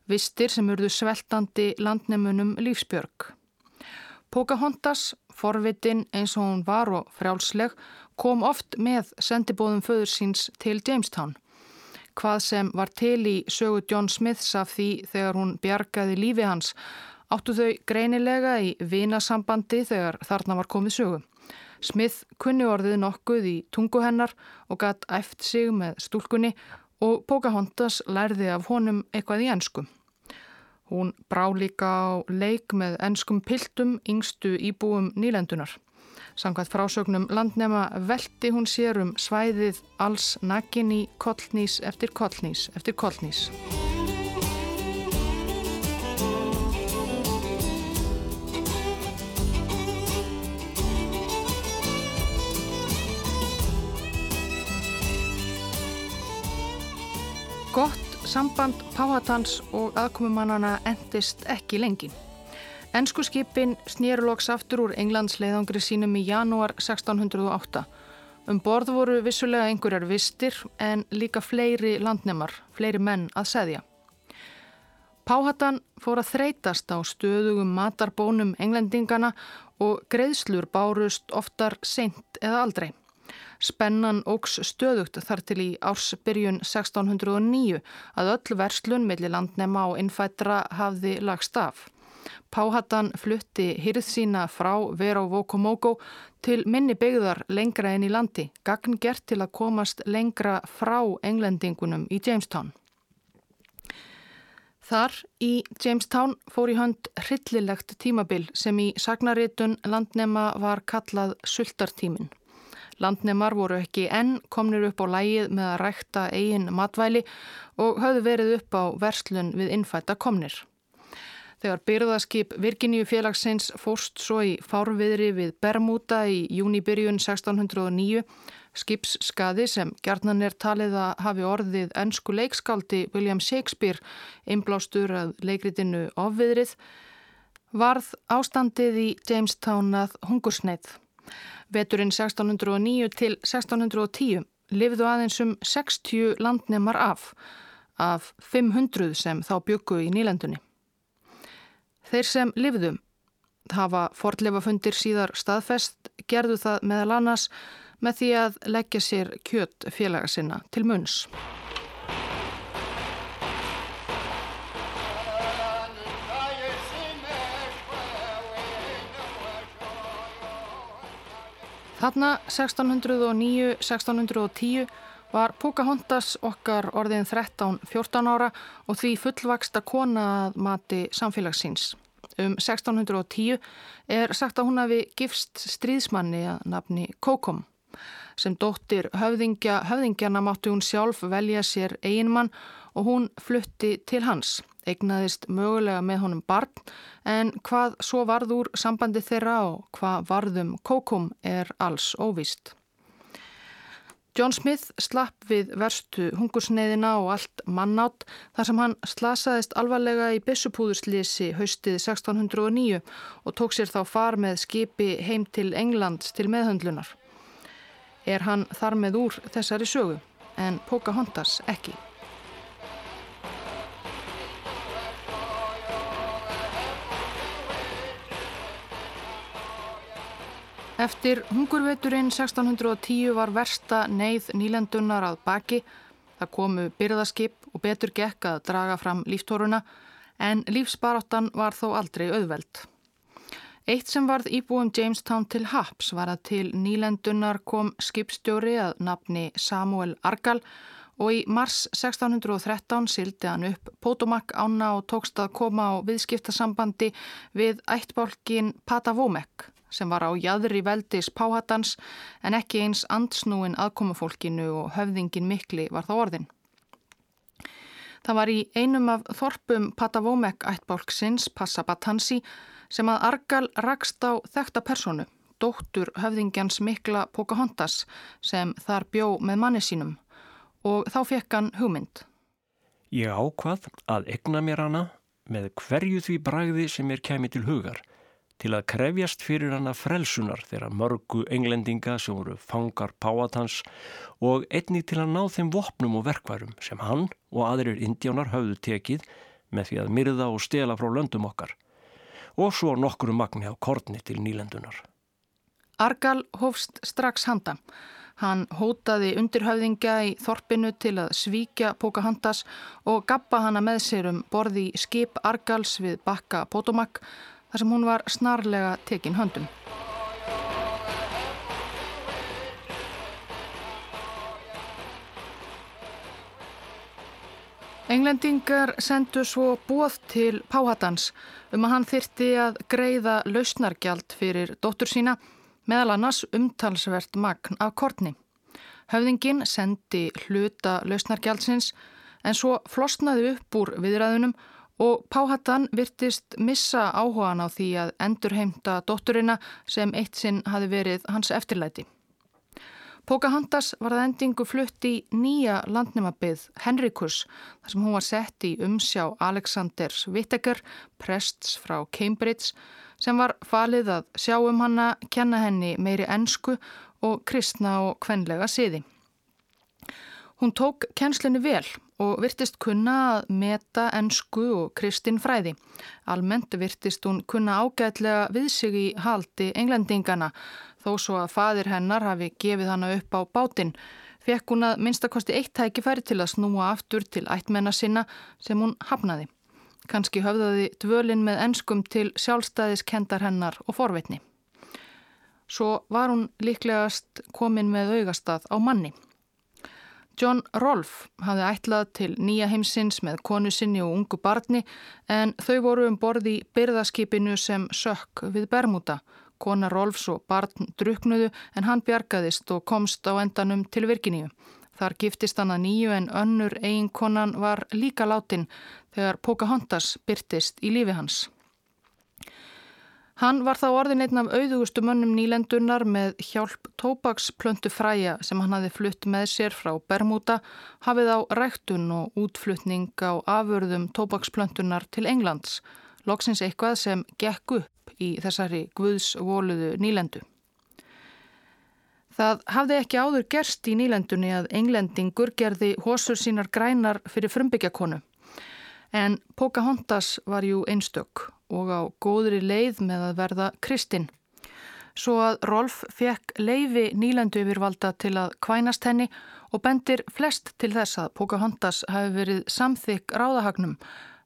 vistir 0.10 0.49
sem 0.51 0.67
urðu 0.71 0.89
sveltandi 0.89 1.73
landnemunum 1.80 2.56
lífsbjörg. 2.60 3.32
Pocahontas, 4.32 5.13
forvitin 5.36 6.06
eins 6.15 6.38
og 6.38 6.47
hún 6.47 6.65
var 6.67 6.89
og 6.89 7.12
frjálsleg, 7.15 7.75
kom 8.15 8.43
oft 8.43 8.80
með 8.80 9.12
sendibóðum 9.19 9.84
föður 9.84 10.12
síns 10.12 10.49
til 10.60 10.80
Jamestown 10.80 11.36
hvað 12.21 12.39
sem 12.45 12.69
var 12.77 12.91
til 12.93 13.25
í 13.25 13.38
sögu 13.49 13.81
John 13.89 14.10
Smiths 14.10 14.53
af 14.55 14.75
því 14.75 14.89
þegar 15.10 15.39
hún 15.39 15.55
bjargaði 15.63 16.19
lífi 16.19 16.45
hans 16.45 16.75
áttu 17.31 17.55
þau 17.57 17.71
greinilega 17.88 18.57
í 18.62 18.73
vinasambandi 18.79 19.81
þegar 19.88 20.19
þarna 20.27 20.57
var 20.60 20.69
komið 20.69 20.97
sögu. 20.97 21.19
Smith 21.81 22.27
kunni 22.38 22.67
orðið 22.69 22.99
nokkuð 23.01 23.47
í 23.49 23.55
tungu 23.73 24.03
hennar 24.03 24.36
og 24.69 24.81
gatt 24.84 25.07
æft 25.10 25.41
sig 25.41 25.71
með 25.73 25.97
stúlkunni 26.05 26.53
og 27.01 27.23
Pocahontas 27.25 28.03
lærði 28.05 28.51
af 28.53 28.69
honum 28.69 29.01
eitthvað 29.15 29.47
í 29.47 29.49
ennsku. 29.55 29.86
Hún 30.91 31.13
brá 31.31 31.47
líka 31.55 31.88
á 31.88 32.10
leik 32.29 32.75
með 32.77 32.99
ennskum 33.01 33.39
piltum 33.41 33.97
yngstu 34.05 34.53
íbúum 34.60 35.10
nýlendunar. 35.15 35.71
Samkvæmt 36.36 36.71
frásögnum 36.71 37.27
landnema 37.29 37.89
velti 38.07 38.51
hún 38.51 38.65
sér 38.65 39.01
um 39.01 39.13
svæðið 39.17 39.81
alls 39.99 40.38
nakin 40.41 40.91
í 40.91 41.01
kollnís 41.17 41.79
eftir 41.84 42.10
kollnís 42.13 42.69
eftir 42.75 42.93
kollnís. 42.93 43.49
Gott 57.71 58.27
samband 58.27 58.75
Páhatans 58.95 59.62
og 59.71 59.95
aðkomumannana 59.95 60.73
endist 60.86 61.45
ekki 61.47 61.79
lengin. 61.79 62.31
Ensku 62.91 63.23
skipin 63.23 63.77
snýrloks 63.88 64.49
aftur 64.51 64.82
úr 64.84 64.93
Englands 64.99 65.38
leiðangri 65.39 65.80
sínum 65.80 66.15
í 66.19 66.25
janúar 66.27 66.73
1608. 66.75 67.86
Um 68.51 68.58
borð 68.60 68.89
voru 68.91 69.21
vissulega 69.23 69.69
einhverjar 69.71 70.04
vistir 70.10 70.58
en 70.75 71.06
líka 71.12 71.39
fleiri 71.39 71.93
landnemar, 72.04 72.51
fleiri 72.75 72.99
menn 72.99 73.30
að 73.32 73.47
seðja. 73.54 73.84
Páhattan 75.23 75.80
fór 76.04 76.19
að 76.19 76.34
þreytast 76.34 76.91
á 76.91 76.99
stöðugum 77.08 77.71
matarbónum 77.77 78.51
englendingana 78.60 79.32
og 79.80 80.04
greiðslur 80.12 80.67
bárust 80.67 81.32
oftar 81.32 81.77
seint 81.88 82.41
eða 82.41 82.65
aldrei. 82.65 82.89
Spennan 83.63 84.19
ógs 84.27 84.60
stöðugt 84.67 85.21
þar 85.23 85.45
til 85.47 85.60
í 85.63 85.69
ársbyrjun 85.80 86.60
1609 86.60 87.80
að 88.19 88.36
öll 88.36 88.60
verslun 88.65 89.08
millir 89.08 89.32
landnema 89.32 89.88
og 89.93 89.99
innfættra 90.04 90.65
hafði 90.75 91.21
lagst 91.23 91.56
af. 91.56 91.88
Páhattan 92.51 93.12
flutti 93.17 93.69
hýrð 93.81 94.03
sína 94.05 94.47
frá 94.51 94.73
Vero 94.99 95.27
Vokomogo 95.31 95.97
til 96.41 96.65
minni 96.65 96.97
byggðar 96.99 97.45
lengra 97.49 97.93
en 97.95 98.03
í 98.03 98.12
landi, 98.12 98.49
gagn 98.65 98.97
gert 98.99 99.25
til 99.29 99.41
að 99.41 99.53
komast 99.55 100.03
lengra 100.05 100.60
frá 100.65 100.99
englendingunum 101.23 102.07
í 102.12 102.19
Jamestown. 102.19 102.73
Þar 104.91 105.13
í 105.39 105.51
Jamestown 105.79 106.34
fór 106.51 106.73
í 106.73 106.75
hönd 106.75 107.07
hryllilegt 107.15 107.93
tímabil 108.01 108.49
sem 108.57 108.79
í 108.84 108.89
sagnaritun 108.99 109.77
landnema 109.88 110.49
var 110.60 110.81
kallað 110.84 111.38
sultartímin. 111.47 112.27
Landnemar 113.01 113.55
voru 113.57 113.77
ekki 113.81 114.10
enn 114.12 114.36
komnir 114.53 114.84
upp 114.89 114.99
á 115.01 115.05
lægið 115.15 115.53
með 115.55 115.69
að 115.69 115.79
rækta 115.81 116.25
eigin 116.36 116.67
matvæli 116.75 117.23
og 117.81 118.01
höfðu 118.03 118.25
verið 118.27 118.51
upp 118.57 118.77
á 118.77 118.84
verslun 119.05 119.53
við 119.57 119.71
innfætta 119.77 120.17
komnir. 120.19 120.53
Þegar 121.62 121.82
byrðaskip 121.86 122.56
Virginíu 122.58 123.06
félagsins 123.06 123.67
fórst 123.78 124.17
svo 124.24 124.39
í 124.41 124.56
fárviðri 124.65 125.28
við 125.38 125.52
Bermuda 125.62 126.24
í 126.26 126.47
júnibyrjun 126.50 127.19
1609, 127.21 128.24
skipsskaði 128.74 129.67
sem 129.69 129.91
gerðnan 130.02 130.41
er 130.41 130.56
talið 130.58 130.95
að 130.97 131.21
hafi 131.21 131.45
orðið 131.45 131.93
ennsku 132.02 132.34
leikskáldi 132.34 133.04
William 133.13 133.41
Shakespeare 133.43 134.02
einblástur 134.50 135.13
að 135.13 135.36
leikritinu 135.45 136.08
ofviðrið, 136.17 136.74
varð 137.78 138.10
ástandið 138.34 138.97
í 139.04 139.08
Jamestown 139.30 139.93
að 140.02 140.17
hungursneið. 140.32 140.95
Veturinn 141.69 142.10
1609 142.10 143.13
til 143.21 143.36
1610 143.45 144.50
lifðu 144.74 145.06
aðeins 145.06 145.38
um 145.45 145.54
60 145.62 146.41
landnemar 146.41 146.97
af, 146.97 147.30
af 148.02 148.34
500 148.41 149.13
sem 149.13 149.45
þá 149.45 149.56
byggu 149.69 150.02
í 150.08 150.12
nýlendunni. 150.17 150.58
Þeir 152.12 152.28
sem 152.28 152.50
lifðum 152.60 152.97
hafa 153.71 154.10
fordleifafundir 154.19 154.91
síðar 154.97 155.32
staðfest 155.39 156.10
gerðu 156.28 156.58
það 156.60 156.82
meðal 156.91 157.13
annars 157.21 157.45
með 158.04 158.17
því 158.17 158.32
að 158.41 158.58
leggja 158.76 159.02
sér 159.06 159.32
kjött 159.47 159.88
félaga 159.95 160.28
sinna 160.28 160.58
til 160.76 160.84
munns. 160.89 161.15
Þarna 172.02 172.32
1609-1610 172.50 174.89
var 175.32 175.54
Pocahontas 175.62 176.34
okkar 176.41 176.89
orðin 176.97 177.26
13-14 177.30 178.28
ára 178.28 178.52
og 178.89 178.97
því 179.00 179.15
fullvaksta 179.21 179.82
kona 179.86 180.47
að 180.47 180.56
mati 180.58 181.08
samfélagsins. 181.15 181.95
Um 182.38 182.55
1610 182.60 183.60
er 184.07 184.34
sagt 184.34 184.60
að 184.60 184.69
hún 184.69 184.81
hafi 184.81 185.01
gifst 185.17 185.62
stríðsmanni 185.62 186.45
að 186.55 186.65
nafni 186.73 187.07
Kókom. 187.19 187.65
Sem 188.39 188.55
dóttir 188.55 189.10
höfðingja, 189.17 189.81
höfðingjana 189.89 190.41
mátti 190.41 190.71
hún 190.71 190.84
sjálf 190.86 191.23
velja 191.27 191.63
sér 191.63 191.97
eiginmann 192.01 192.51
og 192.95 193.07
hún 193.07 193.29
flutti 193.41 193.97
til 194.07 194.23
hans. 194.25 194.62
Egnaðist 194.88 195.45
mögulega 195.49 196.01
með 196.01 196.23
honum 196.23 196.43
barn 196.47 196.86
en 197.27 197.51
hvað 197.67 197.99
svo 198.01 198.23
varð 198.25 198.55
úr 198.55 198.71
sambandi 198.73 199.21
þeirra 199.21 199.57
og 199.69 199.89
hvað 199.97 200.29
varðum 200.31 200.77
Kókom 200.88 201.29
er 201.43 201.69
alls 201.79 202.13
óvist. 202.17 202.73
John 204.38 204.54
Smith 204.56 204.94
slapp 205.02 205.44
við 205.50 205.74
verstu 205.76 206.30
hungursneiðina 206.39 207.17
og 207.20 207.34
allt 207.34 207.63
mannátt 207.67 208.24
þar 208.56 208.67
sem 208.70 208.78
hann 208.80 208.94
slasaðist 209.13 209.76
alvarlega 209.80 210.30
í 210.38 210.39
bissupúðurslýsi 210.46 211.50
haustið 211.58 211.98
1609 212.00 213.02
og 213.44 213.58
tók 213.60 213.76
sér 213.76 213.91
þá 213.91 214.00
far 214.08 214.39
með 214.39 214.62
skipi 214.63 215.10
heim 215.28 215.44
til 215.52 215.74
Englands 215.76 216.32
til 216.38 216.48
meðhöndlunar. 216.54 217.12
Er 218.24 218.48
hann 218.48 218.63
þar 218.72 218.96
með 219.04 219.20
úr 219.26 219.41
þessari 219.52 219.89
sögu 219.89 220.22
en 220.56 220.80
Pocahontas 220.88 221.60
ekki. 221.67 221.98
Eftir 231.01 231.39
hungurveturinn 231.49 232.27
1610 232.29 233.31
var 233.33 233.49
versta 233.55 234.03
neyð 234.05 234.51
nýlendunar 234.53 235.23
að 235.25 235.39
baki. 235.47 235.79
Það 236.37 236.51
komu 236.53 236.83
byrðaskip 236.99 237.71
og 237.71 237.81
betur 237.81 238.11
gekk 238.19 238.45
að 238.45 238.59
draga 238.67 238.97
fram 239.01 239.23
líftóruna 239.25 239.79
en 240.37 240.61
lífsbaráttan 240.69 241.49
var 241.57 241.73
þó 241.73 241.95
aldrei 241.97 242.27
auðveld. 242.29 242.83
Eitt 243.89 244.13
sem 244.13 244.29
varð 244.29 244.51
íbúum 244.53 244.93
Jamestown 244.93 245.49
til 245.49 245.63
Haps 245.73 246.13
var 246.13 246.29
að 246.35 246.43
til 246.51 246.69
nýlendunar 246.77 247.63
kom 247.65 247.95
skipstjóri 247.97 248.77
að 248.85 249.01
nafni 249.01 249.47
Samuel 249.57 250.13
Argal 250.21 250.61
og 251.17 251.33
í 251.33 251.43
mars 251.49 251.87
1613 251.97 253.09
sildi 253.09 253.49
hann 253.49 253.71
upp 253.73 253.89
Potomac 254.05 254.53
ána 254.53 254.93
og 254.99 255.07
tókst 255.09 255.41
að 255.41 255.53
koma 255.63 255.95
á 255.97 256.05
viðskiptasambandi 256.05 257.09
við 257.57 257.81
ættbálkin 257.89 258.75
Patavomek 258.85 259.71
sem 259.91 260.10
var 260.10 260.23
á 260.23 260.32
jæðri 260.34 260.82
veldis 260.88 261.30
páhatans 261.30 261.97
en 262.43 262.58
ekki 262.58 262.82
eins 262.86 263.04
andsnúin 263.10 263.77
aðkomufólkinu 263.77 264.69
og 264.80 264.95
höfðingin 264.95 265.47
mikli 265.51 265.88
var 265.91 266.08
þá 266.08 266.13
orðin. 266.15 266.47
Það 268.21 268.38
var 268.38 268.49
í 268.54 268.60
einum 268.77 269.10
af 269.10 269.23
þorpum 269.34 269.91
Patavómek 269.97 270.65
ættbálksins, 270.69 271.49
Passabatansi, 271.49 272.41
sem 272.89 273.10
að 273.10 273.23
Argal 273.32 273.69
rakst 273.82 274.21
á 274.21 274.38
þekta 274.45 274.84
personu, 274.86 275.25
dóttur 275.62 276.12
höfðingjans 276.21 276.82
mikla 276.86 277.25
Pocahontas 277.34 278.06
sem 278.45 278.75
þar 278.86 279.08
bjó 279.12 279.27
með 279.41 279.63
manni 279.63 279.82
sínum 279.82 280.17
og 280.86 281.10
þá 281.13 281.19
fekk 281.30 281.58
hann 281.58 281.71
hugmynd. 281.77 282.23
Ég 283.13 283.30
ákvað 283.30 283.89
að 284.10 284.30
egna 284.34 284.62
mér 284.65 284.86
hana 284.86 285.04
með 285.51 285.71
hverju 285.82 286.21
því 286.25 286.38
bragði 286.45 286.88
sem 286.89 287.10
mér 287.10 287.21
kemi 287.25 287.49
til 287.51 287.65
hugar 287.67 288.01
til 288.62 288.76
að 288.78 288.86
krefjast 288.93 289.41
fyrir 289.41 289.74
hana 289.74 289.93
frelsunar 289.97 290.62
þeirra 290.69 290.91
mörgu 290.93 291.41
englendinga 291.50 292.17
sem 292.21 292.38
voru 292.38 292.58
fangar 292.62 293.15
páatans 293.24 293.80
og 294.39 294.67
einni 294.69 295.02
til 295.02 295.21
að 295.24 295.34
ná 295.34 295.41
þeim 295.50 295.71
vopnum 295.74 296.19
og 296.19 296.28
verkværum 296.28 296.76
sem 296.84 297.02
hann 297.02 297.28
og 297.50 297.63
aðrir 297.71 298.02
indjánar 298.06 298.52
höfðu 298.54 298.78
tekið 298.88 299.26
með 299.74 299.89
því 299.89 300.02
að 300.04 300.12
myrða 300.17 300.50
og 300.54 300.62
stela 300.62 300.97
frá 301.00 301.10
löndum 301.10 301.47
okkar 301.50 301.74
og 302.62 302.74
svo 302.76 302.93
nokkru 303.00 303.34
magni 303.34 303.65
á 303.65 303.74
kortni 303.80 304.19
til 304.21 304.41
nýlendunar. 304.43 304.93
Argal 305.97 306.43
hófst 306.60 307.00
strax 307.06 307.45
handa. 307.47 307.78
Hann 308.41 308.65
hótaði 308.74 309.36
undirhauðingja 309.38 310.13
í 310.26 310.32
þorpinu 310.41 310.91
til 310.97 311.13
að 311.21 311.34
svíkja 311.38 311.93
Pocahontas 312.02 312.63
og 313.06 313.26
gappa 313.30 313.62
hana 313.67 313.84
með 313.86 314.02
sér 314.08 314.30
um 314.32 314.39
borði 314.52 314.89
skip 314.97 315.38
Argals 315.45 316.00
við 316.02 316.17
bakka 316.26 316.65
Potomac 316.65 317.21
þar 317.71 317.84
sem 317.84 317.93
hún 317.95 318.05
var 318.05 318.23
snarlega 318.27 318.97
tekin 319.07 319.38
höndum. 319.39 319.67
Englendingar 328.12 328.91
sendu 328.99 329.45
svo 329.47 329.77
bóð 329.88 330.17
til 330.27 330.57
Páhatans 330.67 331.29
um 331.71 331.86
að 331.88 331.93
hann 331.93 332.05
þyrti 332.10 332.47
að 332.60 332.79
greiða 332.91 333.36
lausnargjald 333.47 334.36
fyrir 334.36 334.73
dóttur 334.84 335.07
sína 335.07 335.38
meðal 335.88 336.17
annars 336.17 336.41
umtalsvert 336.51 337.39
magn 337.39 337.79
af 337.79 337.93
kortni. 337.95 338.34
Höfðingin 339.13 339.63
sendi 339.63 340.25
hluta 340.43 340.97
lausnargjaldsins 341.07 341.93
en 342.43 342.58
svo 342.58 342.81
flosnaði 342.89 343.54
upp 343.54 343.79
úr 343.79 343.93
viðræðunum 344.04 344.58
og 345.02 345.25
Páhattan 345.33 345.87
virtist 345.97 346.58
missa 346.58 347.10
áhugan 347.17 347.63
á 347.65 347.67
því 347.73 347.89
að 348.04 348.15
endurheimta 348.21 348.99
dótturina 349.08 349.58
sem 349.89 350.13
eitt 350.13 350.37
sinn 350.37 350.62
hafi 350.69 350.89
verið 350.91 351.25
hans 351.33 351.49
eftirlæti. 351.52 352.06
Pocahontas 353.25 353.93
var 354.02 354.15
að 354.15 354.23
endingu 354.25 354.65
flutt 354.65 355.06
í 355.06 355.13
nýja 355.33 355.81
landnumabið 355.87 356.67
Henrikus 356.85 357.43
þar 357.45 357.93
sem 357.93 358.06
hún 358.06 358.17
var 358.17 358.25
sett 358.25 358.65
í 358.65 358.71
umsjá 358.81 359.27
Alexanders 359.39 360.25
Whittaker, 360.27 360.81
prests 361.21 361.77
frá 361.81 362.02
Cambridge 362.12 362.73
sem 363.21 363.37
var 363.37 363.56
falið 363.65 364.10
að 364.17 364.41
sjá 364.41 364.58
um 364.58 364.81
hanna, 364.81 365.15
kenna 365.29 365.62
henni 365.62 365.95
meiri 365.97 366.25
ensku 366.25 366.77
og 367.21 367.43
kristna 367.45 367.99
og 368.08 368.19
kvenlega 368.25 368.67
siði. 368.69 369.04
Hún 370.62 370.73
tók 370.77 371.08
kennslinni 371.17 371.62
vel 371.62 371.85
og 372.22 372.42
virtist 372.44 372.78
kunna 372.82 373.15
að 373.32 373.52
meta 373.62 374.08
ennsku 374.13 374.65
og 374.76 374.92
kristin 374.98 375.40
fræði. 375.42 375.74
Almennt 376.30 376.76
virtist 376.78 377.26
hún 377.26 377.42
kunna 377.50 377.80
ágætlega 377.82 378.48
við 378.54 378.67
sig 378.69 378.98
í 378.98 379.06
haldi 379.17 379.72
englendingana 379.76 380.52
þó 381.02 381.15
svo 381.17 381.40
að 381.42 381.54
fadir 381.56 381.90
hennar 381.90 382.26
hafi 382.26 382.52
gefið 382.62 382.92
hana 382.94 383.13
upp 383.15 383.34
á 383.34 383.42
bátinn. 383.54 383.96
Fekk 384.42 384.74
hún 384.74 384.86
að 384.86 385.02
minnstakosti 385.06 385.56
eitt 385.58 385.74
tækifæri 385.78 386.24
til 386.26 386.40
að 386.42 386.54
snúa 386.56 386.92
aftur 386.92 387.26
til 387.26 387.46
ættmenna 387.50 387.94
sinna 387.94 388.26
sem 388.60 388.80
hún 388.82 388.96
hafnaði. 389.10 389.48
Kanski 390.10 390.42
höfðaði 390.42 390.88
dvölin 391.02 391.44
með 391.46 391.62
enskum 391.65 392.02
til 392.04 392.32
sjálfstæðiskendar 392.36 393.46
hennar 393.46 393.78
og 393.86 393.98
forvitni. 393.98 394.42
Svo 395.72 396.02
var 396.10 396.34
hún 396.34 396.50
líklegast 396.60 397.46
komin 397.56 397.94
með 397.94 398.17
augastað 398.17 398.65
á 398.67 398.76
manni. 398.82 399.13
John 400.40 400.62
Rolfe 400.73 401.29
hafði 401.46 401.65
ætlað 401.67 402.10
til 402.17 402.29
nýja 402.40 402.67
heimsins 402.71 403.21
með 403.25 403.42
konu 403.48 403.71
sinni 403.71 404.02
og 404.02 404.13
ungu 404.15 404.40
barni 404.42 404.84
en 405.29 405.54
þau 405.62 405.77
voru 405.86 406.08
um 406.10 406.17
borði 406.21 406.58
í 406.60 406.65
byrðaskipinu 406.75 407.58
sem 407.58 407.88
sökk 407.92 408.46
við 408.54 408.69
Bermuda. 408.71 409.19
Kona 409.62 409.90
Rolfs 409.90 410.27
og 410.34 410.44
barn 410.50 410.92
druknuðu 410.98 411.52
en 411.75 411.86
hann 411.86 412.02
bjargaðist 412.02 412.71
og 412.73 412.86
komst 412.86 413.27
á 413.29 413.38
endanum 413.44 413.84
til 413.86 414.08
Virginíu. 414.10 414.50
Þar 414.98 415.17
giftist 415.21 415.58
hann 415.62 415.73
að 415.73 415.84
nýju 415.86 416.12
en 416.15 416.29
önnur 416.29 416.75
eiginkonan 416.82 417.56
var 417.62 417.86
líka 417.94 418.25
látin 418.25 418.67
þegar 419.15 419.40
Pocahontas 419.42 420.17
byrtist 420.25 420.82
í 420.82 420.92
lífi 420.94 421.15
hans. 421.17 421.50
Hann 423.42 423.63
var 423.65 423.79
þá 423.81 423.87
orðin 423.89 424.21
einn 424.21 424.37
af 424.37 424.52
auðugustu 424.54 425.02
mönnum 425.02 425.31
nýlendunar 425.33 426.04
með 426.06 426.35
hjálp 426.46 426.92
tópaksplöntu 427.02 427.89
fræja 427.89 428.35
sem 428.46 428.60
hann 428.62 428.75
hafi 428.75 428.92
flutt 428.94 429.25
með 429.25 429.48
sér 429.50 429.73
frá 429.73 429.96
Bermuda, 429.98 430.60
hafið 431.08 431.31
á 431.33 431.39
ræktun 431.58 432.04
og 432.13 432.37
útflutning 432.37 433.08
á 433.17 433.42
afurðum 433.50 434.12
tópaksplöntunar 434.13 435.08
til 435.10 435.25
Englands, 435.25 435.79
loksins 436.29 436.62
eitthvað 436.62 437.00
sem 437.02 437.23
gekk 437.42 437.73
upp 437.79 438.13
í 438.21 438.35
þessari 438.44 438.83
guðsvoluðu 439.00 439.96
nýlendu. 439.98 440.44
Það 442.37 442.62
hafði 442.75 443.00
ekki 443.02 443.21
áður 443.23 443.48
gerst 443.56 443.89
í 443.89 443.96
nýlendunni 443.98 444.52
að 444.54 444.69
englendingur 444.69 445.56
gerði 445.58 445.96
hósur 446.06 446.37
sínar 446.37 446.69
grænar 446.69 447.23
fyrir 447.25 447.50
frumbyggjakonu. 447.50 448.21
En 449.17 449.39
Pocahontas 449.58 450.35
var 450.46 450.62
jú 450.62 450.85
einstök 450.85 451.50
og 451.72 451.90
á 451.92 452.02
góðri 452.24 452.62
leið 452.62 453.02
með 453.08 453.26
að 453.30 453.40
verða 453.40 453.72
kristinn. 453.82 454.30
Svo 455.15 455.40
að 455.44 455.58
Rolf 455.67 456.04
fekk 456.13 456.56
leifi 456.60 457.10
nýlandu 457.17 457.63
yfirvalda 457.65 458.13
til 458.22 458.38
að 458.40 458.56
kvænast 458.63 459.08
henni 459.08 459.28
og 459.72 459.84
bendir 459.84 460.24
flest 460.32 460.74
til 460.80 460.94
þess 460.96 461.19
að 461.26 461.34
Pocahontas 461.40 462.04
hafi 462.12 462.34
verið 462.36 462.63
samþygg 462.72 463.36
ráðahagnum 463.36 463.98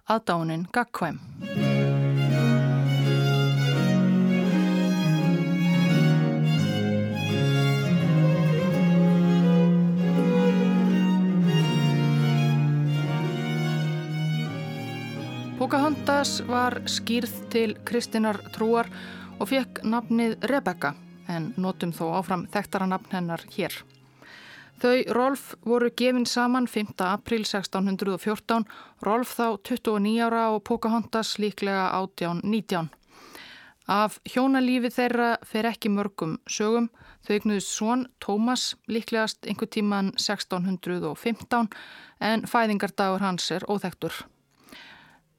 aðdánin 0.10 0.68
gagkvæm. 0.74 2.15
Pocahontas 16.06 16.44
var 16.46 16.76
skýrð 16.86 17.32
til 17.50 17.72
Kristinar 17.82 18.38
trúar 18.54 18.86
og 19.42 19.48
fekk 19.50 19.80
nafnið 19.90 20.36
Rebecca 20.52 20.92
en 21.34 21.48
notum 21.58 21.90
þó 21.98 22.12
áfram 22.20 22.44
þekktara 22.54 22.86
nafn 22.92 23.16
hennar 23.16 23.42
hér. 23.56 23.74
Þau 24.84 25.00
Rolf 25.18 25.48
voru 25.66 25.90
gefin 25.98 26.28
saman 26.30 26.68
5. 26.70 26.92
april 27.08 27.42
1614, 27.42 28.68
Rolf 29.02 29.34
þá 29.40 29.58
29 29.72 30.22
ára 30.28 30.44
og 30.54 30.62
Pocahontas 30.70 31.40
líklega 31.42 31.88
18-19. 31.98 32.94
Af 33.90 34.20
hjónalífi 34.30 34.94
þeirra 34.94 35.32
fer 35.42 35.72
ekki 35.72 35.90
mörgum 35.90 36.38
sögum, 36.46 36.92
þau 37.26 37.34
yknuðist 37.40 37.74
svon 37.74 38.06
Tómas 38.22 38.76
líklegast 38.86 39.50
einhver 39.50 39.74
tíman 39.74 40.14
1615 40.22 41.74
en 42.22 42.46
fæðingardagur 42.46 43.26
hans 43.26 43.50
er 43.58 43.66
óþektur. 43.66 44.22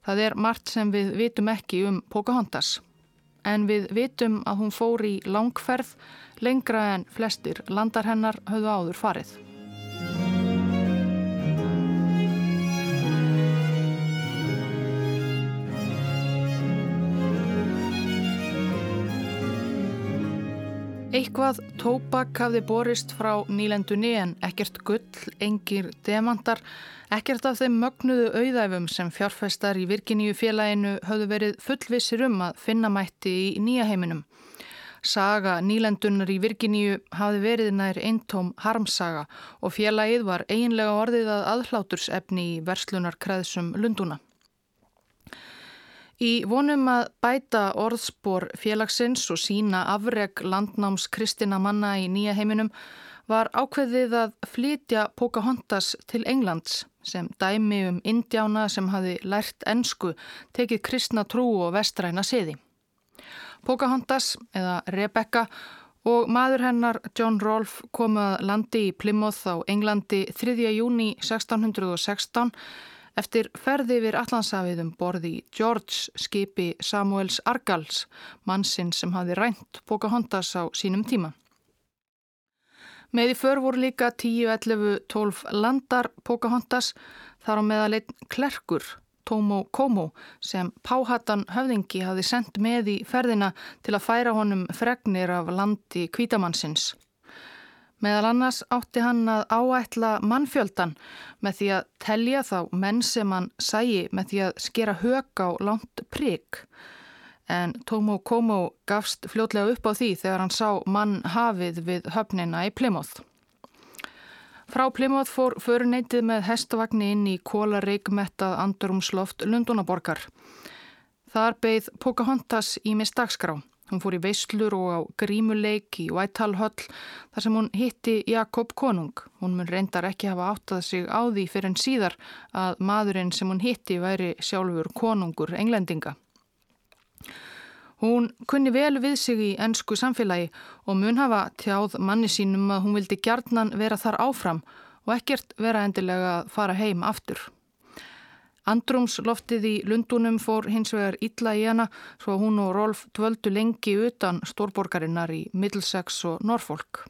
Það 0.07 0.23
er 0.23 0.37
margt 0.39 0.71
sem 0.71 0.93
við 0.95 1.17
vitum 1.19 1.49
ekki 1.51 1.83
um 1.89 1.99
Pocahontas. 2.15 2.77
En 3.47 3.67
við 3.67 3.89
vitum 3.95 4.39
að 4.47 4.63
hún 4.63 4.73
fór 4.75 5.03
í 5.07 5.17
langferð 5.27 5.95
lengra 6.43 6.85
en 6.95 7.07
flestir 7.11 7.63
landar 7.67 8.07
hennar 8.07 8.39
höfðu 8.47 8.71
áður 8.71 9.03
farið. 9.03 9.37
Eitthvað 21.17 21.63
tópak 21.81 22.37
hafði 22.43 22.61
borist 22.69 23.13
frá 23.17 23.39
nýlendunni 23.49 24.11
en 24.21 24.35
ekkert 24.45 24.83
gull, 24.85 25.21
engir 25.41 25.87
demantar, 26.05 26.61
ekkert 27.15 27.47
af 27.49 27.63
þeim 27.63 27.79
mögnuðu 27.81 28.27
auðæfum 28.37 28.89
sem 28.93 29.13
fjárfæstar 29.15 29.81
í 29.81 29.87
Virginíu 29.89 30.35
félaginu 30.37 30.99
höfðu 31.09 31.31
verið 31.31 31.57
fullvissir 31.65 32.27
um 32.27 32.37
að 32.45 32.61
finna 32.67 32.91
mætti 32.93 33.33
í 33.47 33.65
nýja 33.65 33.89
heiminum. 33.89 34.27
Saga 35.01 35.57
nýlendunar 35.65 36.35
í 36.35 36.37
Virginíu 36.43 37.01
hafði 37.17 37.43
verið 37.47 37.73
nær 37.81 38.03
eintóm 38.03 38.53
harmsaga 38.67 39.25
og 39.63 39.73
félagið 39.79 40.29
var 40.29 40.45
eiginlega 40.51 41.01
orðið 41.01 41.33
að 41.39 41.49
aðhlátursefni 41.55 42.49
í 42.59 42.63
verslunarkræðsum 42.69 43.73
Lunduna. 43.81 44.21
Í 46.17 46.47
vonum 46.49 46.87
að 46.89 47.11
bæta 47.21 47.75
orðspor 47.77 48.47
félagsins 48.57 49.27
og 49.35 49.37
sína 49.37 49.83
afreg 49.93 50.41
landnáms 50.41 51.11
kristina 51.13 51.59
manna 51.61 51.99
í 52.01 52.07
nýja 52.09 52.33
heiminum 52.39 52.71
var 53.29 53.51
ákveðið 53.53 54.15
að 54.23 54.33
flytja 54.49 55.09
Pocahontas 55.13 55.93
til 56.09 56.23
Englands 56.25 56.87
sem 57.05 57.29
dæmi 57.37 57.83
um 57.91 58.01
indjána 58.01 58.65
sem 58.73 58.89
hafi 58.89 59.19
lært 59.29 59.67
ensku, 59.69 60.15
tekið 60.57 60.83
kristna 60.89 61.27
trú 61.29 61.45
og 61.67 61.75
vestræna 61.77 62.25
siði. 62.25 62.57
Pocahontas 63.67 64.39
eða 64.57 64.81
Rebecca 64.89 65.47
og 66.07 66.31
maður 66.33 66.65
hennar 66.71 67.03
John 67.13 67.37
Rolfe 67.43 67.85
komu 67.93 68.23
að 68.23 68.45
landi 68.49 68.87
í 68.89 68.97
Plymouth 68.97 69.45
á 69.45 69.61
Englandi 69.69 70.25
3. 70.33 70.57
júni 70.73 71.13
1616 71.21 72.55
Eftir 73.17 73.47
ferði 73.57 73.97
yfir 73.97 74.17
Allandsafið 74.21 74.81
um 74.83 74.91
borði 75.01 75.31
George 75.57 76.13
skipi 76.21 76.67
Samuels 76.85 77.39
Argals, 77.49 78.03
mannsinn 78.45 78.93
sem 78.93 79.15
hafi 79.17 79.39
rænt 79.39 79.81
Pocahontas 79.89 80.51
á 80.53 80.69
sínum 80.77 81.05
tíma. 81.09 81.33
Með 83.17 83.33
í 83.33 83.39
för 83.39 83.63
voru 83.65 83.81
líka 83.81 84.11
10, 84.13 84.51
11, 84.69 85.01
12 85.09 85.47
landar 85.57 86.11
Pocahontas, 86.29 86.93
þar 87.41 87.63
á 87.63 87.69
meðaleitt 87.71 88.13
klerkur, 88.29 88.85
Tomo 89.25 89.65
Komo, 89.73 90.11
sem 90.45 90.69
Páhattan 90.85 91.47
höfðingi 91.57 92.05
hafi 92.05 92.27
sendt 92.27 92.61
með 92.61 92.93
í 92.93 92.99
ferðina 93.09 93.55
til 93.81 93.97
að 93.97 94.05
færa 94.11 94.37
honum 94.37 94.69
fregnir 94.77 95.33
af 95.33 95.49
landi 95.49 96.05
kvítamannsins. 96.13 96.93
Meðal 98.05 98.27
annars 98.29 98.61
átti 98.69 99.01
hann 99.01 99.25
að 99.33 99.47
áætla 99.49 100.11
mannfjöldan 100.21 100.97
með 101.41 101.61
því 101.61 101.69
að 101.79 101.87
telja 102.05 102.43
þá 102.45 102.59
menn 102.77 102.99
sem 103.03 103.33
hann 103.33 103.49
sæi 103.57 104.09
með 104.13 104.33
því 104.33 104.43
að 104.47 104.59
skera 104.67 104.97
hög 105.01 105.41
á 105.41 105.49
langt 105.65 106.03
prigg. 106.13 106.61
En 107.49 107.73
Tómo 107.89 108.19
Komo 108.19 108.75
gafst 108.91 109.29
fljótlega 109.31 109.73
upp 109.73 109.89
á 109.89 109.93
því 109.97 110.11
þegar 110.21 110.45
hann 110.45 110.53
sá 110.53 110.69
mann 110.85 111.23
hafið 111.25 111.81
við 111.87 112.11
höfnina 112.13 112.67
í 112.69 112.75
Plymouth. 112.75 113.23
Frá 114.67 114.91
Plymouth 114.91 115.31
fór 115.31 115.55
föruneytið 115.63 116.27
með 116.27 116.49
hestavagnir 116.49 117.15
inn 117.15 117.27
í 117.31 117.37
kólareikmettað 117.39 118.59
andurumsloft 118.65 119.47
Lundunaborgar. 119.47 120.19
Þar 121.31 121.57
beigð 121.63 121.89
Pocahontas 122.03 122.75
í 122.85 122.97
mistagskrá. 122.99 123.61
Hún 123.87 124.01
fór 124.03 124.17
í 124.17 124.23
veislur 124.23 124.75
og 124.75 124.87
á 124.91 124.99
grímuleik 125.23 126.01
í 126.03 126.09
Whitehall 126.11 126.57
höll 126.59 126.87
þar 126.87 127.45
sem 127.45 127.55
hún 127.55 127.69
hitti 127.77 128.17
Jakob 128.27 128.75
Konung. 128.75 129.15
Hún 129.39 129.55
mun 129.55 129.71
reyndar 129.71 130.09
ekki 130.09 130.31
hafa 130.33 130.51
áttað 130.55 130.83
sig 130.83 131.07
á 131.07 131.23
því 131.31 131.45
fyrir 131.53 131.71
en 131.71 131.79
síðar 131.79 132.17
að 132.51 132.83
maðurinn 132.83 133.31
sem 133.33 133.51
hún 133.53 133.63
hitti 133.63 134.01
væri 134.03 134.33
sjálfur 134.43 134.91
konungur 134.91 135.55
englendinga. 135.55 136.17
Hún 138.03 138.33
kunni 138.51 138.75
vel 138.75 138.99
við 139.01 139.15
sig 139.17 139.39
í 139.41 139.53
ennsku 139.57 139.97
samfélagi 139.97 140.51
og 140.85 140.99
mun 141.01 141.17
hafa 141.23 141.47
tjáð 141.57 141.97
manni 142.03 142.29
sínum 142.29 142.69
að 142.75 142.83
hún 142.85 142.99
vildi 142.99 143.23
gjarnan 143.23 143.73
vera 143.79 143.97
þar 143.97 144.19
áfram 144.27 144.65
og 145.07 145.15
ekkert 145.15 145.55
vera 145.63 145.87
endilega 145.87 146.41
að 146.41 146.51
fara 146.53 146.75
heim 146.77 147.07
aftur. 147.07 147.39
Andrumsloftið 148.67 149.67
í 149.69 149.75
Lundunum 149.87 150.41
fór 150.43 150.67
hins 150.71 150.91
vegar 150.95 151.17
illa 151.23 151.53
í 151.55 151.63
hana 151.69 151.87
svo 152.19 152.35
hún 152.41 152.59
og 152.59 152.73
Rolf 152.75 153.05
dvöldu 153.15 153.53
lengi 153.55 153.95
utan 154.09 154.41
stórborgarinnar 154.43 155.31
í 155.31 155.45
Middlesex 155.55 156.25
og 156.27 156.43
Norfolk. 156.43 157.05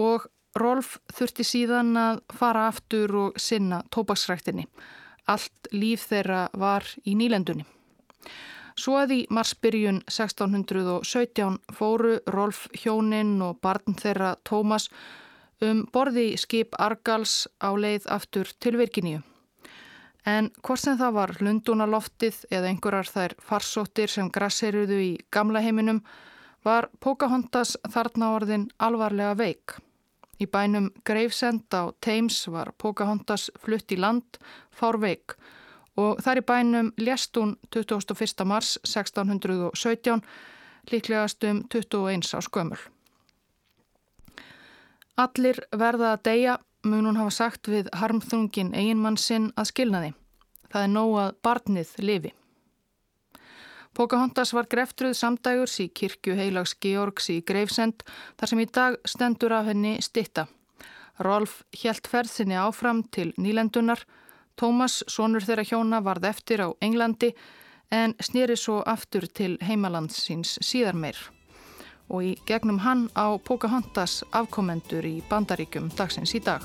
Og 0.00 0.24
Rolf 0.56 0.96
þurfti 1.12 1.44
síðan 1.44 1.92
að 2.00 2.22
fara 2.32 2.66
aftur 2.70 3.12
og 3.26 3.40
sinna 3.40 3.82
tópaksræktinni. 3.92 4.64
Allt 5.28 5.68
líf 5.72 6.08
þeirra 6.08 6.46
var 6.56 6.86
í 7.04 7.16
nýlendunni. 7.18 7.66
Svo 8.76 8.96
að 9.00 9.12
í 9.12 9.20
marsbyrjun 9.32 10.02
1617 10.08 11.60
fóru 11.76 12.18
Rolf 12.32 12.66
hjóninn 12.76 13.38
og 13.44 13.60
barn 13.60 13.96
þeirra 13.96 14.34
Tómas 14.44 14.88
um 15.64 15.86
borði 15.92 16.34
skip 16.40 16.76
Argals 16.80 17.46
á 17.60 17.72
leið 17.76 18.08
aftur 18.12 18.52
til 18.60 18.76
Virginíu 18.80 19.24
En 20.26 20.48
hvort 20.66 20.82
sem 20.82 20.96
það 20.98 21.12
var 21.14 21.32
lundunaloftið 21.38 22.38
eða 22.50 22.70
einhverjar 22.72 23.10
þær 23.12 23.34
farsóttir 23.46 24.10
sem 24.10 24.30
grasseiruðu 24.34 24.96
í 25.04 25.12
gamla 25.30 25.62
heiminum 25.62 26.00
var 26.66 26.88
Pocahontas 26.98 27.76
þarna 27.94 28.32
orðin 28.34 28.64
alvarlega 28.82 29.36
veik. 29.38 29.76
Í 30.42 30.48
bænum 30.50 30.90
Gravesend 31.06 31.70
á 31.70 31.94
Thames 32.02 32.42
var 32.50 32.72
Pocahontas 32.76 33.46
flutt 33.62 33.94
í 33.94 34.00
land 34.02 34.40
fár 34.74 34.98
veik 35.00 35.36
og 35.96 36.18
þar 36.20 36.42
í 36.42 36.44
bænum 36.50 36.90
lést 36.98 37.38
hún 37.38 37.54
21. 37.70 38.44
mars 38.44 38.74
1617 38.82 40.20
líklegast 40.90 41.46
um 41.46 41.62
21 41.70 42.34
á 42.34 42.40
skömmul. 42.42 42.82
Allir 45.16 45.62
verða 45.72 46.12
að 46.12 46.22
deyja 46.28 46.58
mun 46.86 47.06
hún 47.10 47.18
hafa 47.20 47.34
sagt 47.34 47.68
við 47.68 47.90
harmþungin 47.92 48.74
eiginmann 48.74 49.18
sinn 49.20 49.52
að 49.56 49.70
skilna 49.72 50.02
því. 50.02 50.10
Það 50.72 50.82
er 50.82 50.92
nóg 50.92 51.14
að 51.22 51.38
barnið 51.46 51.94
lifi. 52.02 52.32
Pocahontas 53.96 54.52
var 54.52 54.68
greftruð 54.68 55.14
samdægurs 55.16 55.78
í 55.80 55.86
kirkju 55.88 56.34
heilags 56.36 56.74
Georgs 56.84 57.30
í 57.32 57.38
Greifsend 57.48 58.04
þar 58.36 58.50
sem 58.50 58.60
í 58.60 58.66
dag 58.68 58.98
stendur 59.08 59.54
af 59.56 59.70
henni 59.70 59.94
stitta. 60.04 60.44
Rolf 61.24 61.62
helt 61.82 62.10
ferðinni 62.12 62.58
áfram 62.60 63.06
til 63.08 63.30
nýlendunar. 63.40 64.02
Tómas, 64.56 65.00
sonur 65.08 65.44
þeirra 65.44 65.64
hjóna, 65.64 66.02
varð 66.04 66.28
eftir 66.28 66.60
á 66.60 66.68
Englandi 66.84 67.32
en 67.92 68.14
snýri 68.20 68.56
svo 68.60 68.82
aftur 68.84 69.28
til 69.28 69.56
heimalandsins 69.64 70.58
síðar 70.60 70.96
meir. 70.96 71.16
Og 72.08 72.22
í 72.22 72.32
gegnum 72.46 72.78
hann 72.84 73.08
á 73.18 73.34
Pocahontas 73.38 74.22
afkomendur 74.30 75.06
í 75.06 75.18
bandaríkjum 75.30 75.90
dagsins 75.98 76.34
í 76.38 76.42
dag. 76.44 76.62